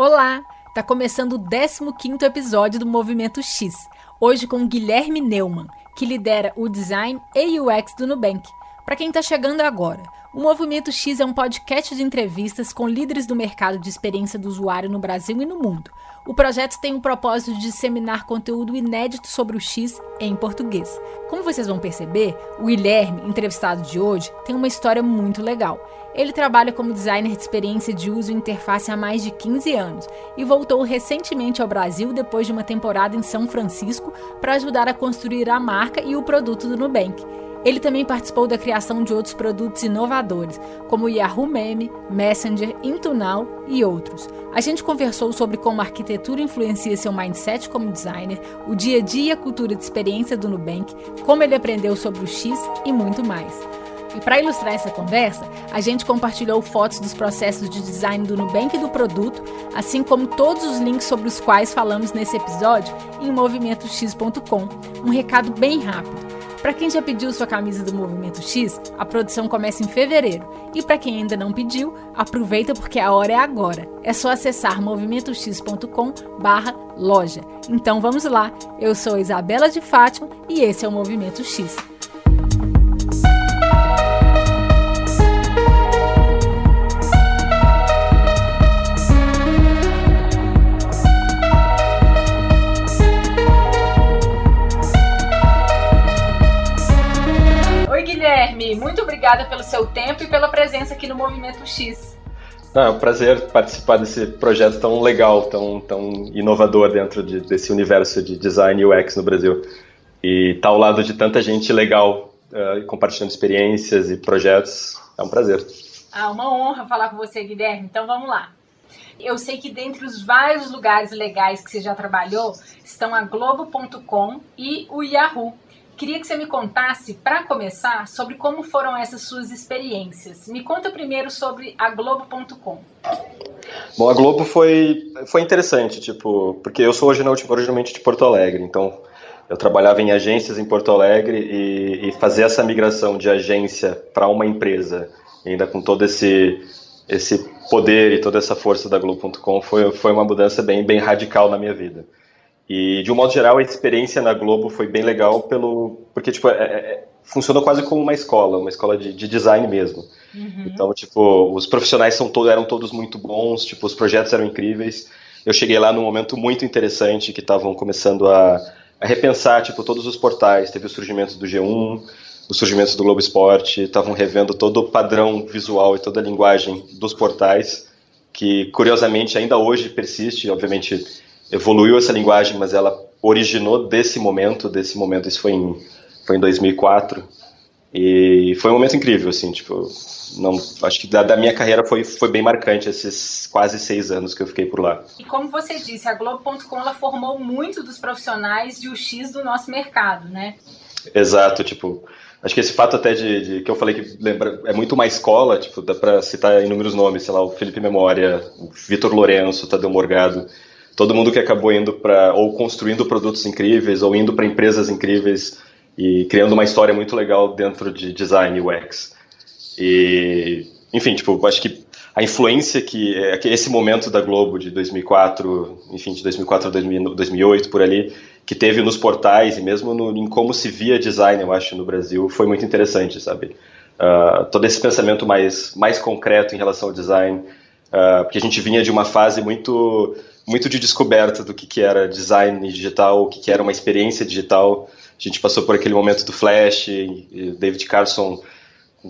[0.00, 0.44] Olá!
[0.72, 3.88] Tá começando o 15º episódio do Movimento X,
[4.20, 8.48] hoje com Guilherme Neumann, que lidera o Design e UX do Nubank.
[8.88, 10.02] Para quem está chegando agora,
[10.32, 14.48] o Movimento X é um podcast de entrevistas com líderes do mercado de experiência do
[14.48, 15.90] usuário no Brasil e no mundo.
[16.26, 20.98] O projeto tem o propósito de disseminar conteúdo inédito sobre o X em português.
[21.28, 25.78] Como vocês vão perceber, o Guilherme, entrevistado de hoje, tem uma história muito legal.
[26.14, 30.08] Ele trabalha como designer de experiência de uso e interface há mais de 15 anos
[30.34, 34.94] e voltou recentemente ao Brasil depois de uma temporada em São Francisco para ajudar a
[34.94, 37.47] construir a marca e o produto do Nubank.
[37.64, 43.64] Ele também participou da criação de outros produtos inovadores, como o Yahoo Meme, Messenger, Intunow
[43.66, 44.28] e outros.
[44.54, 49.02] A gente conversou sobre como a arquitetura influencia seu mindset como designer, o dia a
[49.02, 50.94] dia e a cultura de experiência do Nubank,
[51.24, 53.52] como ele aprendeu sobre o X e muito mais.
[54.16, 58.74] E para ilustrar essa conversa, a gente compartilhou fotos dos processos de design do Nubank
[58.74, 59.42] e do produto,
[59.74, 64.68] assim como todos os links sobre os quais falamos nesse episódio em movimentox.com.
[65.04, 66.27] Um recado bem rápido.
[66.60, 70.48] Para quem já pediu sua camisa do Movimento X, a produção começa em fevereiro.
[70.74, 73.88] E para quem ainda não pediu, aproveita porque a hora é agora.
[74.02, 77.40] É só acessar movimentox.com/loja.
[77.68, 78.52] Então vamos lá.
[78.80, 81.76] Eu sou Isabela de Fátima e esse é o Movimento X.
[98.58, 102.18] Guilherme, muito obrigada pelo seu tempo e pela presença aqui no Movimento X.
[102.74, 107.72] Ah, é um prazer participar desse projeto tão legal, tão, tão inovador dentro de, desse
[107.72, 109.62] universo de design UX no Brasil.
[110.22, 115.22] E estar tá ao lado de tanta gente legal, uh, compartilhando experiências e projetos, é
[115.22, 115.64] um prazer.
[116.12, 117.86] Ah, uma honra falar com você, Guilherme.
[117.86, 118.50] Então vamos lá.
[119.18, 122.52] Eu sei que dentre os vários lugares legais que você já trabalhou
[122.84, 125.54] estão a Globo.com e o Yahoo.
[125.98, 130.46] Queria que você me contasse, para começar, sobre como foram essas suas experiências.
[130.46, 132.78] Me conta primeiro sobre a Globo.com.
[133.98, 139.00] Bom, a Globo foi, foi interessante, tipo, porque eu sou originalmente de Porto Alegre, então
[139.50, 144.28] eu trabalhava em agências em Porto Alegre e, e fazer essa migração de agência para
[144.28, 145.10] uma empresa,
[145.44, 146.64] ainda com todo esse
[147.08, 147.38] esse
[147.70, 151.58] poder e toda essa força da Globo.com foi, foi uma mudança bem, bem radical na
[151.58, 152.04] minha vida.
[152.68, 156.48] E, de um modo geral, a experiência na Globo foi bem legal pelo porque, tipo,
[156.48, 160.04] é, é, funcionou quase como uma escola, uma escola de, de design mesmo.
[160.34, 160.64] Uhum.
[160.66, 165.08] Então, tipo, os profissionais são todo, eram todos muito bons, tipo, os projetos eram incríveis.
[165.46, 168.56] Eu cheguei lá num momento muito interessante que estavam começando a,
[169.00, 170.70] a, repensar, tipo, todos os portais.
[170.70, 172.02] Teve o surgimento do G1,
[172.50, 176.84] o surgimento do Globo Esporte, estavam revendo todo o padrão visual e toda a linguagem
[176.98, 177.88] dos portais,
[178.30, 181.06] que, curiosamente, ainda hoje persiste, obviamente
[181.50, 185.76] evoluiu essa linguagem, mas ela originou desse momento, desse momento, isso foi em,
[186.26, 187.24] foi em 2004,
[187.92, 189.88] e foi um momento incrível, assim, tipo,
[190.36, 194.34] não, acho que da, da, minha carreira foi, foi bem marcante esses quase seis anos
[194.34, 195.02] que eu fiquei por lá.
[195.18, 199.70] E como você disse, a Globo.com ela formou muito dos profissionais de UX do nosso
[199.70, 200.56] mercado, né?
[201.14, 202.04] Exato, tipo,
[202.42, 205.06] acho que esse fato até de, de, que eu falei que lembra é muito uma
[205.06, 209.64] escola, tipo, dá para citar inúmeros nomes, sei lá, o Felipe Memória, o Vitor Lourenço,
[209.64, 210.46] o Tadeu Morgado,
[210.98, 215.62] todo mundo que acabou indo para ou construindo produtos incríveis ou indo para empresas incríveis
[215.96, 219.14] e criando uma história muito legal dentro de design UX.
[219.78, 221.84] E, enfim, tipo, acho que
[222.16, 226.70] a influência que, é, que esse momento da Globo de 2004, enfim, de 2004 a
[226.72, 228.12] 2008 por ali,
[228.44, 231.84] que teve nos portais e mesmo no, em como se via design, eu acho, no
[231.84, 233.54] Brasil, foi muito interessante, sabe?
[234.00, 238.60] Uh, todo esse pensamento mais, mais concreto em relação ao design, uh, porque a gente
[238.60, 240.16] vinha de uma fase muito
[240.48, 244.24] muito de descoberta do que, que era design digital, o que, que era uma experiência
[244.24, 244.88] digital.
[244.90, 246.88] A gente passou por aquele momento do Flash,
[247.58, 248.42] David Carson,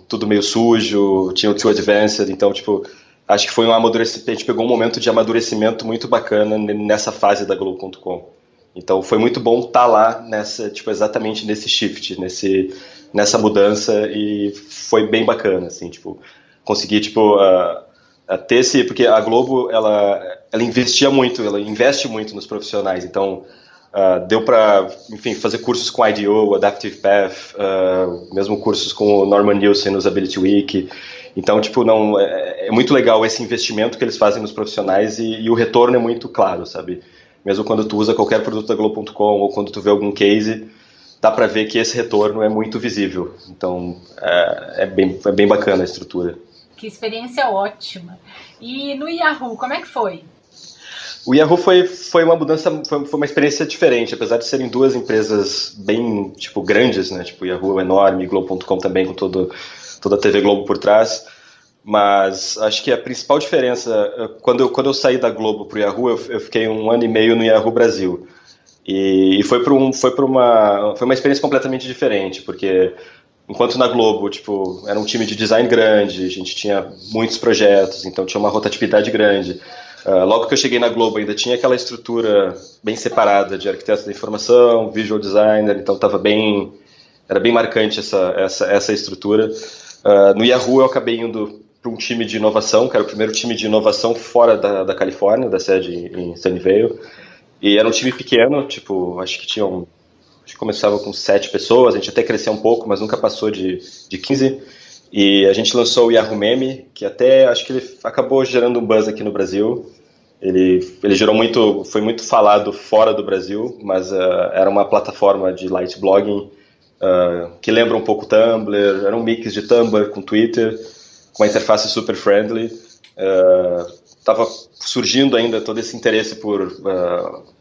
[0.08, 2.84] tudo meio sujo, tinha o Too Advanced, então, tipo,
[3.26, 7.12] acho que foi um amadurecimento, a gente pegou um momento de amadurecimento muito bacana nessa
[7.12, 8.28] fase da Globo.com.
[8.74, 12.74] Então, foi muito bom estar tá lá nessa, tipo, exatamente nesse shift, nesse,
[13.12, 16.18] nessa mudança e foi bem bacana, assim, tipo,
[16.64, 20.20] conseguir, tipo, uh, ter esse, porque a Globo ela,
[20.52, 23.44] ela investia muito, ela investe muito nos profissionais, então
[23.92, 29.26] uh, deu para, enfim, fazer cursos com IDEO, Adaptive Path, uh, mesmo cursos com o
[29.26, 30.88] Norman Nielsen no Ability Week,
[31.36, 35.40] então tipo não é, é, muito legal esse investimento que eles fazem nos profissionais e,
[35.42, 37.02] e, o retorno é muito claro, sabe?
[37.44, 40.68] Mesmo quando tu usa qualquer produto da Globo.com ou quando tu vê algum case,
[41.20, 43.34] dá para ver que esse retorno é muito visível.
[43.48, 46.36] Então é, é, bem, é bem bacana a estrutura.
[46.76, 48.18] Que experiência ótima.
[48.60, 50.24] E no Yahoo, como é que foi?
[51.26, 54.94] O Yahoo foi, foi uma mudança, foi, foi, uma experiência diferente, apesar de serem duas
[54.94, 57.24] empresas bem, tipo, grandes, né?
[57.24, 59.50] Tipo, o Yahoo é enorme, Globo.com também, com todo,
[60.00, 61.26] toda a TV Globo por trás.
[61.84, 65.76] Mas acho que a principal diferença, eh, quando eu, quando eu saí da Globo para
[65.76, 68.26] o Yahoo, eu, eu, fiquei um ano e meio no Yahoo Brasil.
[68.86, 72.94] E, e foi para um, foi uma, foi uma experiência completamente diferente, porque
[73.48, 78.04] enquanto na Globo, tipo, era um time de design grande, a gente tinha muitos projetos,
[78.04, 79.60] então tinha uma rotatividade grande.
[80.06, 84.04] Uh, logo que eu cheguei na Globo, ainda tinha aquela estrutura bem separada de arquiteto
[84.04, 86.72] da informação, visual designer, então estava bem,
[87.28, 89.50] era bem marcante essa, essa, essa estrutura.
[90.04, 93.32] Uh, no Yahoo eu acabei indo para um time de inovação, que era o primeiro
[93.32, 96.98] time de inovação fora da, da Califórnia, da sede em Sunnyvale.
[97.60, 99.86] E era um time pequeno, tipo, acho que tinham
[100.44, 103.50] acho que começava com sete pessoas, a gente até cresceu um pouco, mas nunca passou
[103.50, 104.62] de, de 15.
[105.12, 108.84] E a gente lançou o Yahoo Meme, que até acho que ele acabou gerando um
[108.84, 109.90] buzz aqui no Brasil.
[110.40, 115.52] Ele, ele gerou muito, foi muito falado fora do Brasil, mas uh, era uma plataforma
[115.52, 116.50] de light blogging
[117.00, 120.78] uh, que lembra um pouco Tumblr, era um mix de Tumblr com Twitter,
[121.32, 122.70] com uma interface super friendly.
[124.06, 126.70] Estava uh, surgindo ainda todo esse interesse por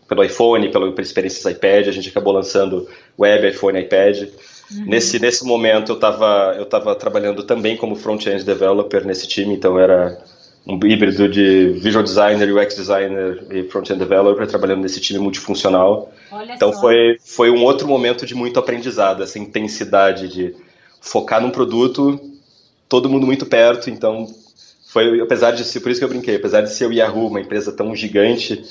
[0.08, 2.88] pelo iPhone, pela, pela experiências iPad, a gente acabou lançando
[3.20, 4.30] web, iPhone, iPad.
[4.72, 4.86] Uhum.
[4.86, 9.80] Nesse, nesse momento eu estava eu tava trabalhando também como front-end developer nesse time, então
[9.80, 10.18] era
[10.66, 16.12] um híbrido de visual designer, UX designer e front-end developer trabalhando nesse time multifuncional.
[16.30, 16.82] Olha então só.
[16.82, 20.54] foi foi um outro momento de muito aprendizado, essa intensidade de
[21.00, 22.20] focar num produto,
[22.90, 24.28] todo mundo muito perto, então
[24.88, 27.40] foi apesar de ser por isso que eu brinquei, apesar de ser o Yahoo, uma
[27.40, 28.66] empresa tão gigante,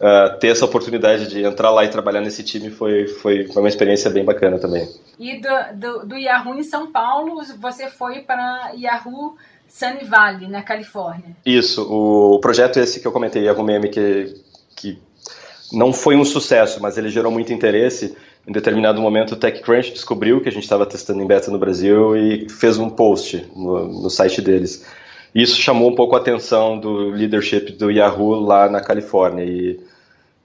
[0.00, 3.68] uh, ter essa oportunidade de entrar lá e trabalhar nesse time foi, foi, foi uma
[3.68, 4.88] experiência bem bacana também.
[5.18, 9.36] E do, do, do Yahoo em São Paulo, você foi para Yahoo
[9.68, 11.36] Sunny Valley, na Califórnia.
[11.44, 14.34] Isso, o projeto esse que eu comentei, Yahoo Meme, que,
[14.74, 14.98] que
[15.72, 18.16] não foi um sucesso, mas ele gerou muito interesse.
[18.46, 22.16] Em determinado momento, o TechCrunch descobriu que a gente estava testando em beta no Brasil
[22.16, 24.86] e fez um post no, no site deles.
[25.36, 29.44] Isso chamou um pouco a atenção do leadership do Yahoo lá na Califórnia.
[29.44, 29.78] E,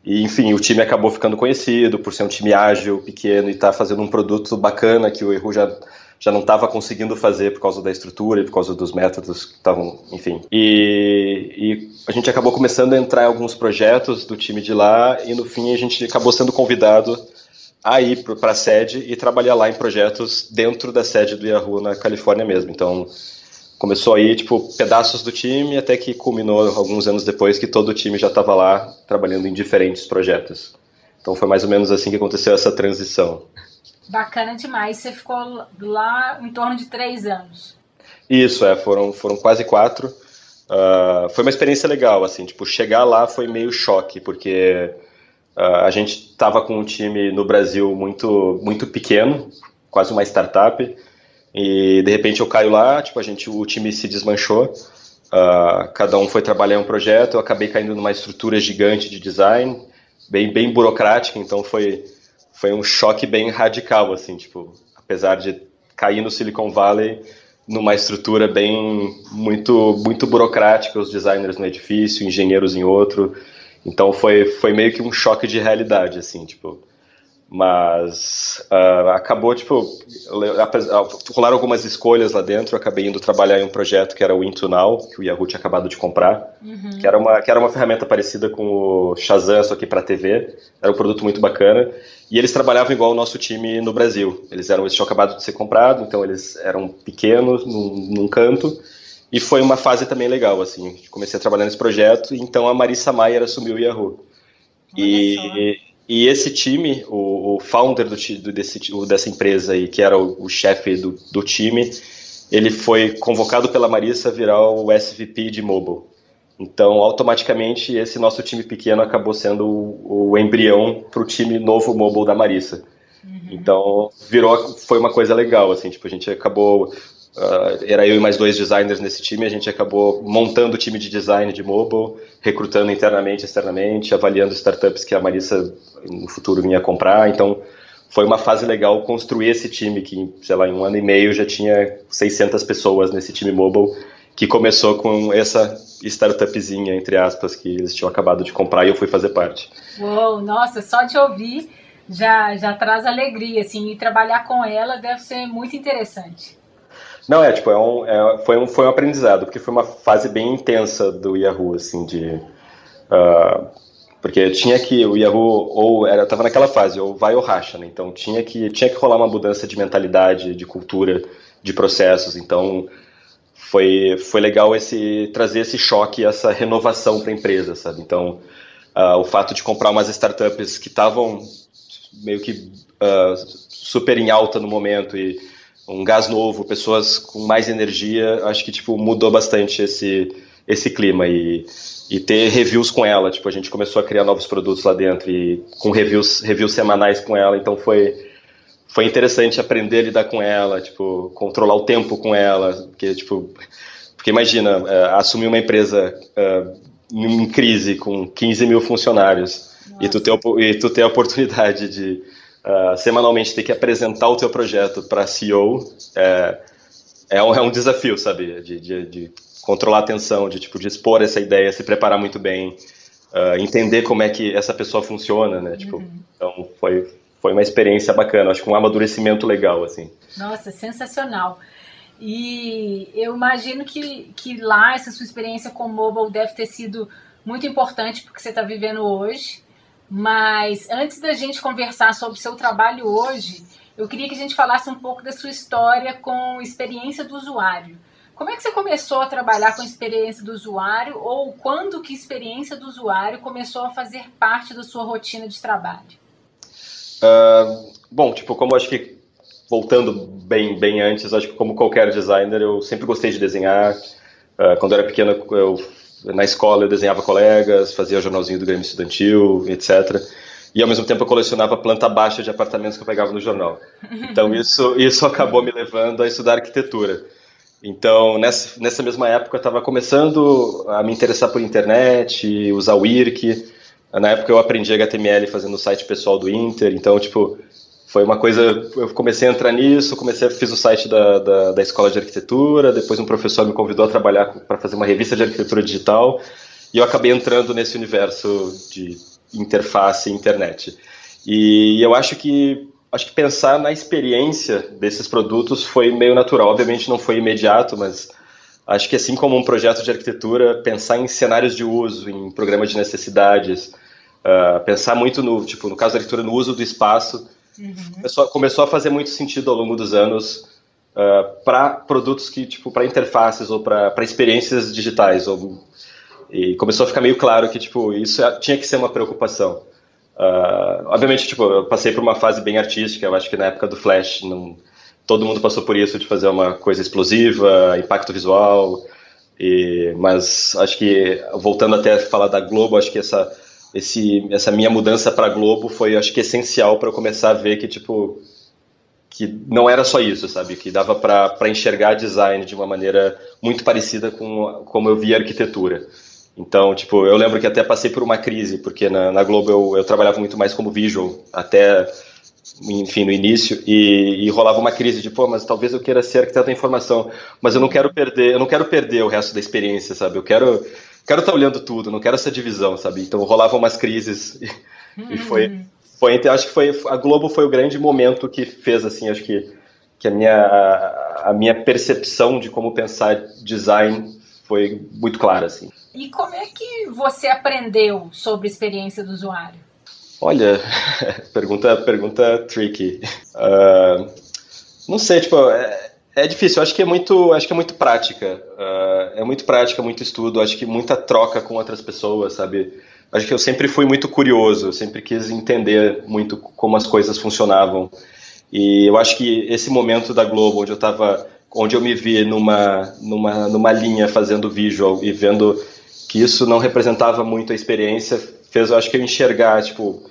[0.03, 3.67] e, enfim, o time acabou ficando conhecido por ser um time ágil, pequeno e estar
[3.67, 5.73] tá fazendo um produto bacana que o Yahoo já,
[6.19, 9.53] já não estava conseguindo fazer por causa da estrutura e por causa dos métodos que
[9.53, 10.41] estavam, enfim.
[10.51, 15.19] E, e, a gente acabou começando a entrar em alguns projetos do time de lá
[15.23, 17.17] e no fim a gente acabou sendo convidado
[17.81, 21.79] a ir para a sede e trabalhar lá em projetos dentro da sede do Yahoo
[21.79, 22.69] na Califórnia mesmo.
[22.71, 23.07] Então
[23.81, 27.94] começou aí, tipo, pedaços do time, até que culminou alguns anos depois que todo o
[27.95, 30.75] time já estava lá trabalhando em diferentes projetos.
[31.19, 33.42] Então foi mais ou menos assim que aconteceu essa transição.
[34.07, 34.98] Bacana demais.
[34.98, 37.75] Você ficou lá em torno de três anos.
[38.30, 40.10] Isso, é, foram, foram quase quatro.
[40.10, 44.94] Uh, foi uma experiência legal, assim, tipo, chegar lá foi meio choque, porque
[45.57, 49.50] uh, a gente estava com um time no Brasil muito, muito pequeno,
[49.89, 50.95] quase uma startup,
[51.53, 56.18] e de repente eu caio lá, tipo, a gente, o time se desmanchou, uh, cada
[56.18, 59.81] um foi trabalhar um projeto, eu acabei caindo numa estrutura gigante de design,
[60.30, 62.06] bem, bem burocrática, então foi,
[62.53, 65.62] foi um choque bem radical, assim, tipo, apesar de
[65.95, 67.21] cair no Silicon Valley
[67.68, 73.36] numa estrutura bem, muito, muito burocrática, os designers no edifício, engenheiros em outro,
[73.86, 76.81] então foi, foi meio que um choque de realidade, assim, tipo,
[77.53, 79.86] mas uh, acabou, tipo,
[81.36, 82.74] rolaram algumas escolhas lá dentro.
[82.74, 85.46] Eu acabei indo trabalhar em um projeto que era o Into Now, que o Yahoo
[85.46, 86.98] tinha acabado de comprar, uhum.
[86.98, 90.55] que, era uma, que era uma ferramenta parecida com o Shazam, só que para TV.
[90.81, 91.91] Era um produto muito bacana.
[92.31, 94.48] E eles trabalhavam igual o nosso time no Brasil.
[94.50, 98.81] Eles eram, eles tinham acabado de ser comprado, então eles eram pequenos num, num canto.
[99.29, 100.98] E foi uma fase também legal, assim.
[101.12, 104.25] Comecei a trabalhar nesse projeto, e então a Marissa Maier assumiu o Yahoo.
[104.98, 109.88] Olha e, só e esse time, o, o founder do, do, desse, dessa empresa aí,
[109.88, 111.89] que era o, o chefe do, do, time,
[112.51, 116.01] ele foi convocado pela Marissa a virar o SVP de mobile.
[116.60, 121.93] Então, automaticamente, esse nosso time pequeno acabou sendo o, o embrião para o time novo
[121.93, 122.84] mobile da Marissa.
[123.24, 123.48] Uhum.
[123.50, 126.93] Então, virou, foi uma coisa legal, assim, tipo, a gente acabou
[127.35, 131.00] Uh, era eu e mais dois designers nesse time, a gente acabou montando o time
[131.00, 135.73] de design de mobile, recrutando internamente, externamente, avaliando startups que a Marissa
[136.09, 137.29] no futuro vinha comprar.
[137.29, 137.61] Então,
[138.09, 141.31] foi uma fase legal construir esse time que, sei lá, em um ano e meio
[141.33, 143.88] já tinha 600 pessoas nesse time mobile,
[144.35, 148.95] que começou com essa startupzinha, entre aspas, que eles tinham acabado de comprar e eu
[148.95, 149.69] fui fazer parte.
[150.00, 151.69] Uou, nossa, só de ouvir
[152.09, 156.59] já, já traz alegria, assim, e trabalhar com ela deve ser muito interessante.
[157.28, 160.30] Não, é, tipo, é um, é, foi, um, foi um aprendizado, porque foi uma fase
[160.30, 162.42] bem intensa do Yahoo, assim, de...
[163.10, 163.68] Uh,
[164.22, 167.88] porque tinha que o Yahoo ou era tava naquela fase ou vai ou racha, né?
[167.88, 171.24] Então tinha que tinha que rolar uma mudança de mentalidade, de cultura,
[171.63, 172.36] de processos.
[172.36, 172.88] Então
[173.56, 178.01] foi foi legal esse trazer esse choque, essa renovação para a empresa, sabe?
[178.01, 178.40] Então
[178.96, 181.42] uh, o fato de comprar umas startups que estavam
[182.24, 183.36] meio que uh,
[183.70, 185.40] super em alta no momento e
[185.91, 190.31] um gás novo, pessoas com mais energia, acho que tipo mudou bastante esse
[190.67, 191.65] esse clima e
[192.12, 193.31] e ter reviews com ela.
[193.31, 197.21] Tipo, a gente começou a criar novos produtos lá dentro e com reviews, reviews semanais
[197.21, 197.55] com ela.
[197.55, 198.29] Então foi
[198.89, 203.50] foi interessante aprender a lidar com ela, tipo, controlar o tempo com ela, porque tipo,
[204.17, 206.77] porque imagina uh, assumir uma empresa uh,
[207.13, 209.71] em crise com 15 mil funcionários
[210.01, 212.21] e tu, ter, e tu ter a oportunidade de
[212.65, 216.60] uh, semanalmente ter que apresentar o teu projeto para CEO é,
[217.30, 218.62] é, um, é um desafio, sabe?
[218.62, 222.39] De, de, de controlar a atenção, de tipo de expor essa ideia, se preparar muito
[222.39, 222.75] bem,
[223.34, 225.77] uh, entender como é que essa pessoa funciona, né?
[225.77, 226.12] Tipo, uhum.
[226.36, 227.08] então foi
[227.41, 230.12] foi uma experiência bacana, acho que um amadurecimento legal assim.
[230.38, 231.60] Nossa, sensacional.
[232.20, 237.10] E eu imagino que, que lá essa sua experiência com o mobile deve ter sido
[237.44, 239.61] muito importante porque você está vivendo hoje.
[240.13, 243.63] Mas antes da gente conversar sobre o seu trabalho hoje,
[243.98, 247.98] eu queria que a gente falasse um pouco da sua história com experiência do usuário.
[248.36, 252.75] Como é que você começou a trabalhar com experiência do usuário ou quando que experiência
[252.75, 256.20] do usuário começou a fazer parte da sua rotina de trabalho?
[257.24, 259.18] Uh, bom, tipo, como acho que
[259.70, 263.94] voltando bem, bem antes, acho que como qualquer designer, eu sempre gostei de desenhar.
[263.94, 265.77] Uh, quando eu era pequeno, eu,
[266.25, 270.22] na escola eu desenhava colegas, fazia jornalzinho do Grêmio Estudantil, etc.
[270.74, 273.80] E ao mesmo tempo eu colecionava planta baixa de apartamentos que eu pegava no jornal.
[274.12, 277.24] Então isso, isso acabou me levando a estudar arquitetura.
[277.84, 283.06] Então, nessa, nessa mesma época, eu estava começando a me interessar por internet, usar o
[283.06, 283.74] IRC.
[284.13, 286.94] Na época, eu aprendi HTML fazendo o site pessoal do Inter.
[286.94, 287.58] Então, tipo,
[288.12, 288.62] foi uma coisa.
[288.98, 292.91] Eu comecei a entrar nisso, comecei, fiz o site da, da, da escola de arquitetura.
[292.91, 296.41] Depois, um professor me convidou a trabalhar para fazer uma revista de arquitetura digital.
[296.94, 299.18] E eu acabei entrando nesse universo de
[299.53, 300.98] interface e internet.
[301.48, 306.68] E eu acho que acho que pensar na experiência desses produtos foi meio natural.
[306.68, 308.27] Obviamente não foi imediato, mas
[308.86, 312.89] acho que assim como um projeto de arquitetura, pensar em cenários de uso, em programas
[312.89, 313.94] de necessidades,
[314.44, 317.50] uh, pensar muito no, tipo, no caso da arquitetura, no uso do espaço,
[317.80, 317.96] uhum.
[318.16, 320.58] começou, começou, a fazer muito sentido ao longo dos anos
[321.16, 325.48] uh, ah, para produtos que, tipo, para interfaces ou para experiências digitais.
[325.48, 325.84] Ou,
[326.50, 329.84] e começou a ficar meio claro que, tipo, isso é, tinha que ser uma preocupação.
[330.36, 333.88] Uh, obviamente, tipo, eu passei por uma fase bem artística, eu acho que na época
[333.88, 334.75] do Flash não,
[335.28, 339.06] todo mundo passou por isso, de fazer uma coisa explosiva, impacto visual,
[339.60, 343.56] e, mas acho que, voltando até a falar da Globo, acho que essa,
[343.93, 347.77] esse, essa minha mudança para Globo foi, acho que, essencial para eu começar a ver
[347.77, 348.41] que, tipo,
[349.29, 350.75] que não era só isso, sabe?
[350.75, 356.07] Que dava para enxergar design de uma maneira muito parecida com como eu via arquitetura.
[356.57, 359.98] Então, tipo, eu lembro que até passei por uma crise, porque na, na Globo eu,
[359.98, 362.05] eu, trabalhava muito mais como visual, até,
[362.83, 366.39] enfim, no início, e, e, rolava uma crise de, pô, mas talvez eu queira ser
[366.39, 367.31] arquiteto da informação,
[367.62, 370.38] mas eu não quero perder, eu não quero perder o resto da experiência, sabe?
[370.38, 370.86] Eu quero
[371.25, 373.22] quero estar tá olhando tudo, não quero essa divisão, sabe?
[373.22, 375.82] Então rolavam umas crises e, e foi,
[376.20, 379.74] foi, acho que foi a Globo foi o grande momento que fez assim, acho que
[380.20, 380.66] que a minha
[381.44, 385.90] a minha percepção de como pensar design foi muito clara assim.
[386.13, 389.80] E como é que você aprendeu sobre a experiência do usuário?
[390.42, 390.80] Olha,
[391.54, 393.22] pergunta, pergunta tricky.
[393.56, 394.32] Uh,
[395.08, 396.82] não sei, tipo, é, é, difícil.
[396.82, 398.62] Acho que é muito, acho que é muito prática.
[398.74, 400.61] Uh, é muito prática, muito estudo.
[400.61, 402.93] Acho que muita troca com outras pessoas, sabe?
[403.31, 404.91] Acho que eu sempre fui muito curioso.
[404.91, 408.09] Sempre quis entender muito como as coisas funcionavam.
[408.71, 412.45] E eu acho que esse momento da Globo, onde eu estava, onde eu me vi
[412.45, 415.81] numa, numa, numa linha fazendo visual e vendo
[416.29, 420.23] que isso não representava muito a experiência, fez eu acho que eu enxergar, tipo,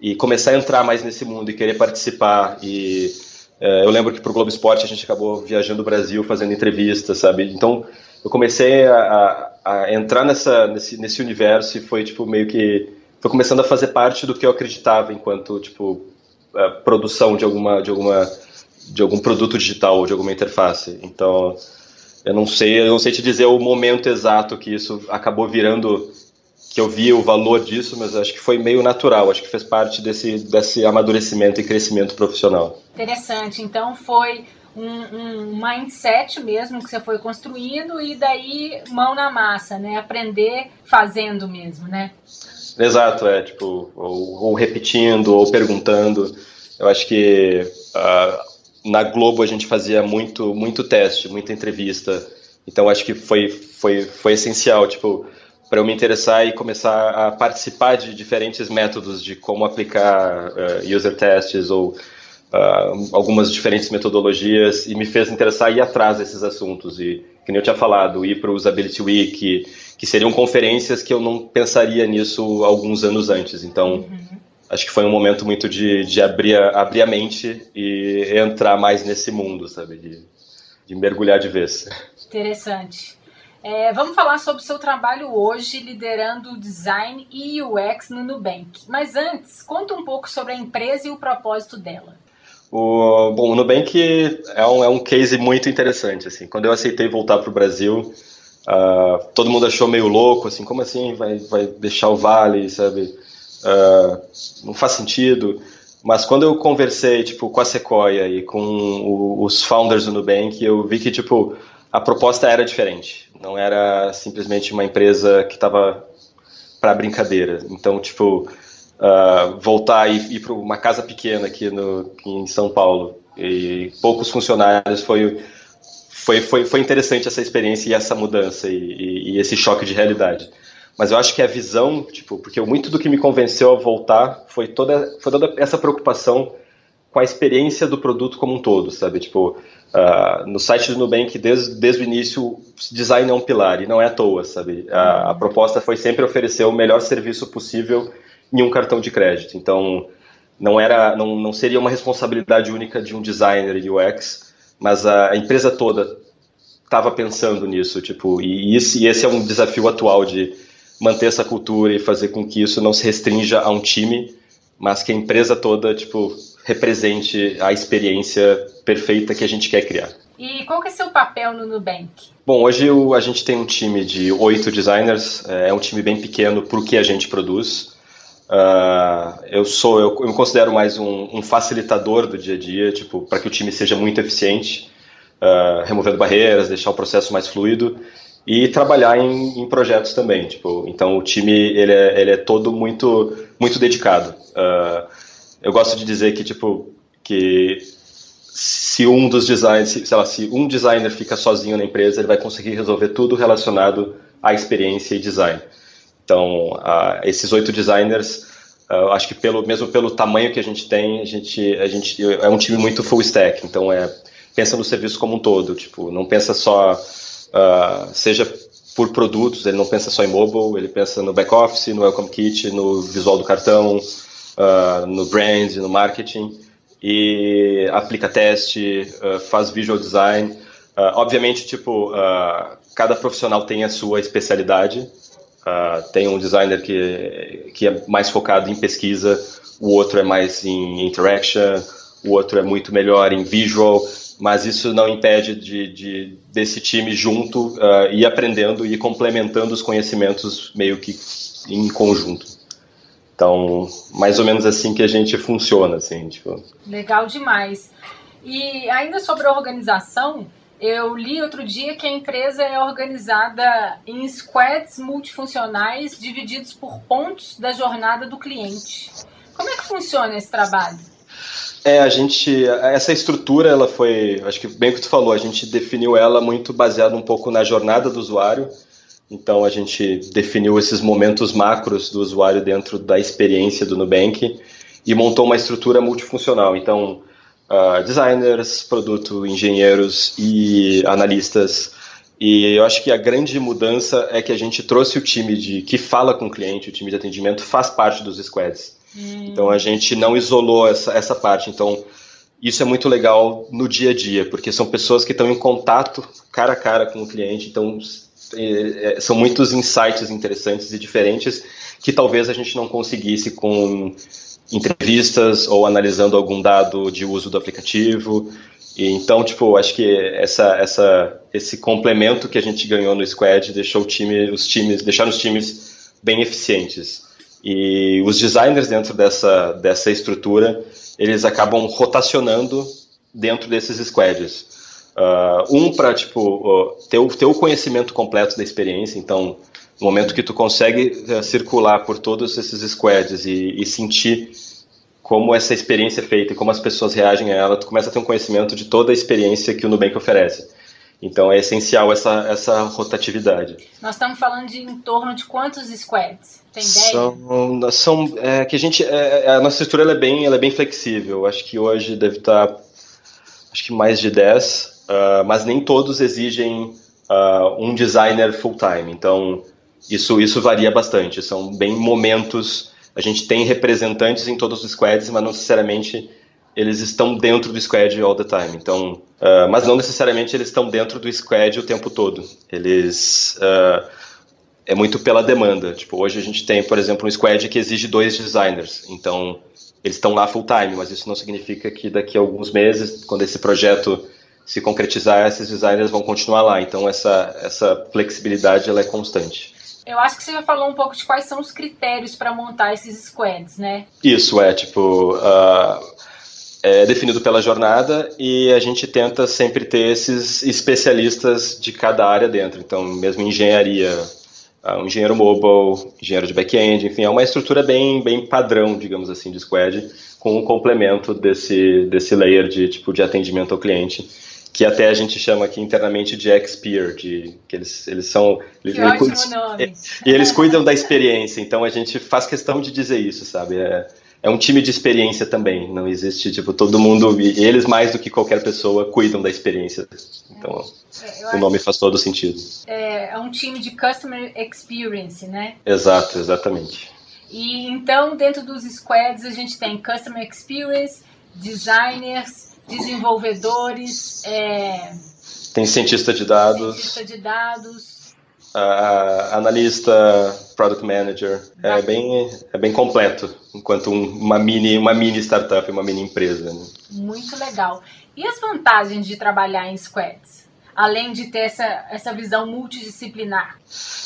[0.00, 2.58] e começar a entrar mais nesse mundo e querer participar.
[2.62, 3.12] E
[3.60, 6.52] é, eu lembro que para o Globo Esporte a gente acabou viajando o Brasil, fazendo
[6.52, 7.52] entrevistas, sabe?
[7.52, 7.84] Então
[8.24, 12.88] eu comecei a, a, entrar nessa, nesse, nesse universo e foi tipo meio que
[13.20, 16.06] foi começando a fazer parte do que eu acreditava enquanto tipo
[16.84, 18.30] produção de alguma de alguma
[18.88, 20.98] de algum produto digital ou de alguma interface.
[21.02, 21.56] Então
[22.24, 26.12] eu não sei, eu não sei te dizer o momento exato que isso acabou virando
[26.72, 29.62] que eu vi o valor disso, mas acho que foi meio natural, acho que fez
[29.62, 32.78] parte desse, desse amadurecimento e crescimento profissional.
[32.94, 33.60] Interessante.
[33.60, 39.78] Então foi um, um, mindset mesmo que você foi construindo e daí mão na massa,
[39.78, 39.96] né?
[39.96, 42.12] Aprender fazendo mesmo, né?
[42.78, 46.34] Exato, é tipo, ou, ou repetindo, ou perguntando.
[46.78, 52.26] Eu acho que uh, na Globo a gente fazia muito, muito teste, muita entrevista.
[52.66, 55.26] Então acho que foi, foi, foi essencial, tipo,
[55.68, 60.96] para eu me interessar e começar a participar de diferentes métodos de como aplicar uh,
[60.96, 61.96] user tests ou
[62.52, 67.00] uh, algumas diferentes metodologias e me fez interessar ir atrás desses assuntos.
[67.00, 69.66] E, como eu tinha falado, ir para o Usability Week,
[69.98, 73.64] que seriam conferências que eu não pensaria nisso alguns anos antes.
[73.64, 74.36] Então, uhum.
[74.68, 78.78] acho que foi um momento muito de, de abrir, a, abrir a mente e entrar
[78.78, 79.96] mais nesse mundo, sabe?
[79.96, 80.22] De,
[80.86, 81.88] de mergulhar de vez.
[82.26, 83.20] Interessante.
[83.64, 88.88] É, vamos falar sobre o seu trabalho hoje liderando design e UX no Nubank.
[88.88, 92.16] Mas antes, conta um pouco sobre a empresa e o propósito dela.
[92.72, 96.26] O, bom, o Nubank é um, é um case muito interessante.
[96.26, 96.48] Assim.
[96.48, 98.12] Quando eu aceitei voltar para o Brasil,
[98.62, 103.02] Uh, todo mundo achou meio louco, assim, como assim vai, vai deixar o Vale, sabe?
[103.64, 104.22] Uh,
[104.64, 105.60] não faz sentido.
[106.02, 110.64] Mas quando eu conversei, tipo, com a Sequoia e com o, os founders do Nubank,
[110.64, 111.56] eu vi que, tipo,
[111.90, 113.30] a proposta era diferente.
[113.40, 116.04] Não era simplesmente uma empresa que estava
[116.80, 117.64] para brincadeira.
[117.68, 118.48] Então, tipo,
[118.98, 124.28] uh, voltar e ir para uma casa pequena aqui no, em São Paulo e poucos
[124.28, 125.42] funcionários foi
[126.24, 129.92] foi, foi, foi interessante essa experiência e essa mudança e, e, e, esse choque de
[129.92, 130.48] realidade.
[130.96, 134.44] Mas eu acho que a visão, tipo, porque muito do que me convenceu a voltar
[134.46, 136.54] foi toda, foi toda essa preocupação
[137.10, 139.18] com a experiência do produto como um todo, sabe?
[139.18, 139.58] Tipo,
[139.94, 142.58] uh, no site do Nubank, desde, desde o início,
[142.90, 144.86] design é um pilar, e não é à toa, sabe?
[144.90, 148.12] A, a proposta foi sempre oferecer o melhor serviço possível
[148.52, 149.56] em um cartão de crédito.
[149.56, 150.08] Então,
[150.58, 155.70] não, era, não, não seria uma responsabilidade única de um designer UX, mas a empresa
[155.70, 156.18] toda
[156.84, 160.54] estava pensando nisso, tipo, e esse, e esse é um desafio atual de
[161.00, 164.34] manter essa cultura e fazer com que isso não se restrinja a um time,
[164.78, 170.10] mas que a empresa toda, tipo, represente a experiência perfeita que a gente quer criar.
[170.38, 172.10] E qual que é seu papel no Nubank?
[172.46, 176.20] Bom, hoje a gente tem um time de oito designers, é, é um time bem
[176.20, 177.91] pequeno para o que a gente produz.
[178.52, 182.92] Uh, eu sou, eu, eu, me considero mais um, um, facilitador do dia a dia,
[182.92, 184.90] tipo, para que o time seja muito eficiente,
[185.40, 187.96] uh, removendo barreiras, deixar o processo mais fluido
[188.46, 192.70] e trabalhar em, em projetos também, tipo, então o time ele é, ele é todo
[192.70, 194.34] muito muito dedicado.
[194.50, 195.08] Uh,
[195.62, 196.92] eu gosto de dizer que tipo
[197.24, 202.28] que se um dos designers, sei lá, se um designer fica sozinho na empresa, ele
[202.28, 205.62] vai conseguir resolver tudo relacionado à experiência e design.
[206.24, 208.46] Então, uh, esses oito designers,
[208.90, 212.22] uh, acho que pelo mesmo pelo tamanho que a gente tem, a gente, a gente
[212.24, 213.66] é um time muito full stack.
[213.66, 214.12] Então, é
[214.54, 215.74] pensa no serviço como um todo.
[215.74, 218.50] Tipo, não pensa só uh, seja
[218.94, 222.28] por produtos, ele não pensa só em mobile, ele pensa no back office, no welcome
[222.28, 223.98] kit, no visual do cartão,
[225.08, 226.54] no brand, no marketing
[227.02, 229.10] e aplica teste,
[229.48, 230.54] faz visual design.
[231.14, 232.12] obviamente, tipo,
[232.94, 235.08] cada profissional tem a sua especialidade.
[235.62, 239.40] Uh, tem um designer que, que é mais focado em pesquisa,
[239.80, 241.80] o outro é mais em interaction,
[242.24, 244.02] o outro é muito melhor em visual,
[244.40, 249.82] mas isso não impede de, de desse time junto uh, ir aprendendo e complementando os
[249.82, 251.16] conhecimentos meio que
[251.68, 252.46] em conjunto.
[253.34, 256.62] Então, mais ou menos assim que a gente funciona, assim, tipo.
[256.86, 257.90] Legal demais.
[258.44, 260.46] E ainda sobre a organização,
[260.82, 267.56] eu li outro dia que a empresa é organizada em squads multifuncionais divididos por pontos
[267.56, 269.08] da jornada do cliente.
[269.54, 270.98] Como é que funciona esse trabalho?
[271.84, 275.66] É, a gente, essa estrutura, ela foi, acho que bem que tu falou, a gente
[275.66, 278.68] definiu ela muito baseado um pouco na jornada do usuário.
[279.30, 284.60] Então a gente definiu esses momentos macros do usuário dentro da experiência do Nubank
[285.06, 286.76] e montou uma estrutura multifuncional.
[286.76, 287.22] Então
[287.72, 291.92] uh, designers, produto, engenheiros e analistas.
[292.38, 295.80] E eu acho que a grande mudança é que a gente trouxe o time de
[295.82, 298.96] que fala com o cliente, o time de atendimento, faz parte dos squads.
[299.16, 299.46] Hum.
[299.48, 301.70] Então a gente não isolou essa, essa parte.
[301.70, 302.04] Então
[302.60, 306.26] isso é muito legal no dia a dia, porque são pessoas que estão em contato
[306.50, 307.68] cara a cara com o cliente.
[307.68, 307.98] Então
[308.54, 311.64] é, é, são muitos insights interessantes e diferentes
[312.00, 314.14] que talvez a gente não conseguisse com
[314.72, 318.50] entrevistas ou analisando algum dado de uso do aplicativo.
[318.96, 323.72] E, então, tipo, acho que essa, essa, esse complemento que a gente ganhou no Squad
[323.72, 327.22] deixou o time, os times, deixaram os times bem eficientes.
[327.62, 330.84] E os designers dentro dessa, dessa estrutura,
[331.18, 332.84] eles acabam rotacionando
[333.32, 334.66] dentro desses squads.
[335.16, 339.58] Uh, um para tipo ter, o, ter o conhecimento completo da experiência, então
[340.00, 344.50] no momento que tu consegue uh, circular por todos esses squads e, e, sentir
[345.22, 348.12] como essa experiência é feita e como as pessoas reagem a ela, tu começa a
[348.12, 350.68] ter um conhecimento de toda a experiência que o Nubank oferece.
[351.22, 353.76] Então é essencial essa, essa rotatividade.
[354.02, 356.60] Nós estamos falando de em torno de quantos squads?
[356.72, 357.12] Tem ideia?
[357.12, 360.58] São, são é, que a gente é, a nossa estrutura ela é bem ela é
[360.58, 361.46] bem flexível.
[361.46, 362.76] Acho que hoje deve estar
[363.72, 366.92] acho que mais de 10, uh, ah, mas nem todos exigem
[367.30, 369.12] uh, um designer full time.
[369.12, 369.62] Então
[370.10, 371.40] isso isso varia bastante.
[371.40, 372.90] São bem momentos.
[373.14, 376.30] A gente tem representantes em todos os squads, mas não necessariamente
[376.74, 378.76] eles estão dentro do squad all the time.
[378.76, 382.48] Então, uh, mas não necessariamente eles estão dentro do squad o tempo todo.
[382.70, 384.08] Eles uh,
[384.86, 385.92] é muito pela demanda.
[385.92, 389.04] Tipo, hoje a gente tem, por exemplo, um squad que exige dois designers.
[389.10, 389.60] Então,
[390.02, 393.42] eles estão lá full time, mas isso não significa que daqui a alguns meses, quando
[393.42, 394.26] esse projeto
[394.64, 396.80] se concretizar, esses designers vão continuar lá.
[396.80, 399.72] Então, essa essa flexibilidade ela é constante.
[400.06, 402.92] Eu acho que você já falou um pouco de quais são os critérios para montar
[402.92, 404.06] esses squads, né?
[404.22, 406.12] Isso é tipo uh,
[406.82, 412.48] é definido pela jornada e a gente tenta sempre ter esses especialistas de cada área
[412.48, 412.80] dentro.
[412.80, 414.10] Então, mesmo engenharia,
[414.82, 419.30] ah, um engenheiro mobile, engenheiro de back-end, enfim, é uma estrutura bem, bem padrão, digamos
[419.30, 424.28] assim, de squad, com um complemento desse, desse layer de tipo de atendimento ao cliente,
[424.72, 428.96] que até a gente chama aqui internamente de expert, de que eles, eles são eles,
[428.96, 429.92] eles, nome.
[430.24, 433.78] e eles cuidam da experiência, então a gente faz questão de dizer isso, sabe?
[433.78, 434.08] É,
[434.42, 435.92] é um time de experiência também.
[435.92, 440.08] Não existe, tipo, todo mundo, eles mais do que qualquer pessoa, cuidam da experiência.
[440.50, 440.84] Então,
[441.22, 442.58] é, o nome faz todo sentido.
[442.86, 445.76] É, é um time de customer experience, né?
[445.86, 447.10] Exato, exatamente.
[447.50, 451.22] E então, dentro dos squads, a gente tem customer experience,
[451.54, 455.12] designers, desenvolvedores, é...
[455.72, 456.96] tem cientista de dados.
[456.96, 458.22] Cientista de dados
[458.74, 460.12] uh, analista,
[460.76, 461.62] product manager.
[461.82, 466.72] É bem, é bem completo, enquanto um, uma, mini, uma mini startup, uma mini empresa.
[466.72, 466.86] Né?
[467.10, 468.02] Muito legal.
[468.36, 470.62] E as vantagens de trabalhar em squads?
[470.94, 473.78] Além de ter essa, essa visão multidisciplinar?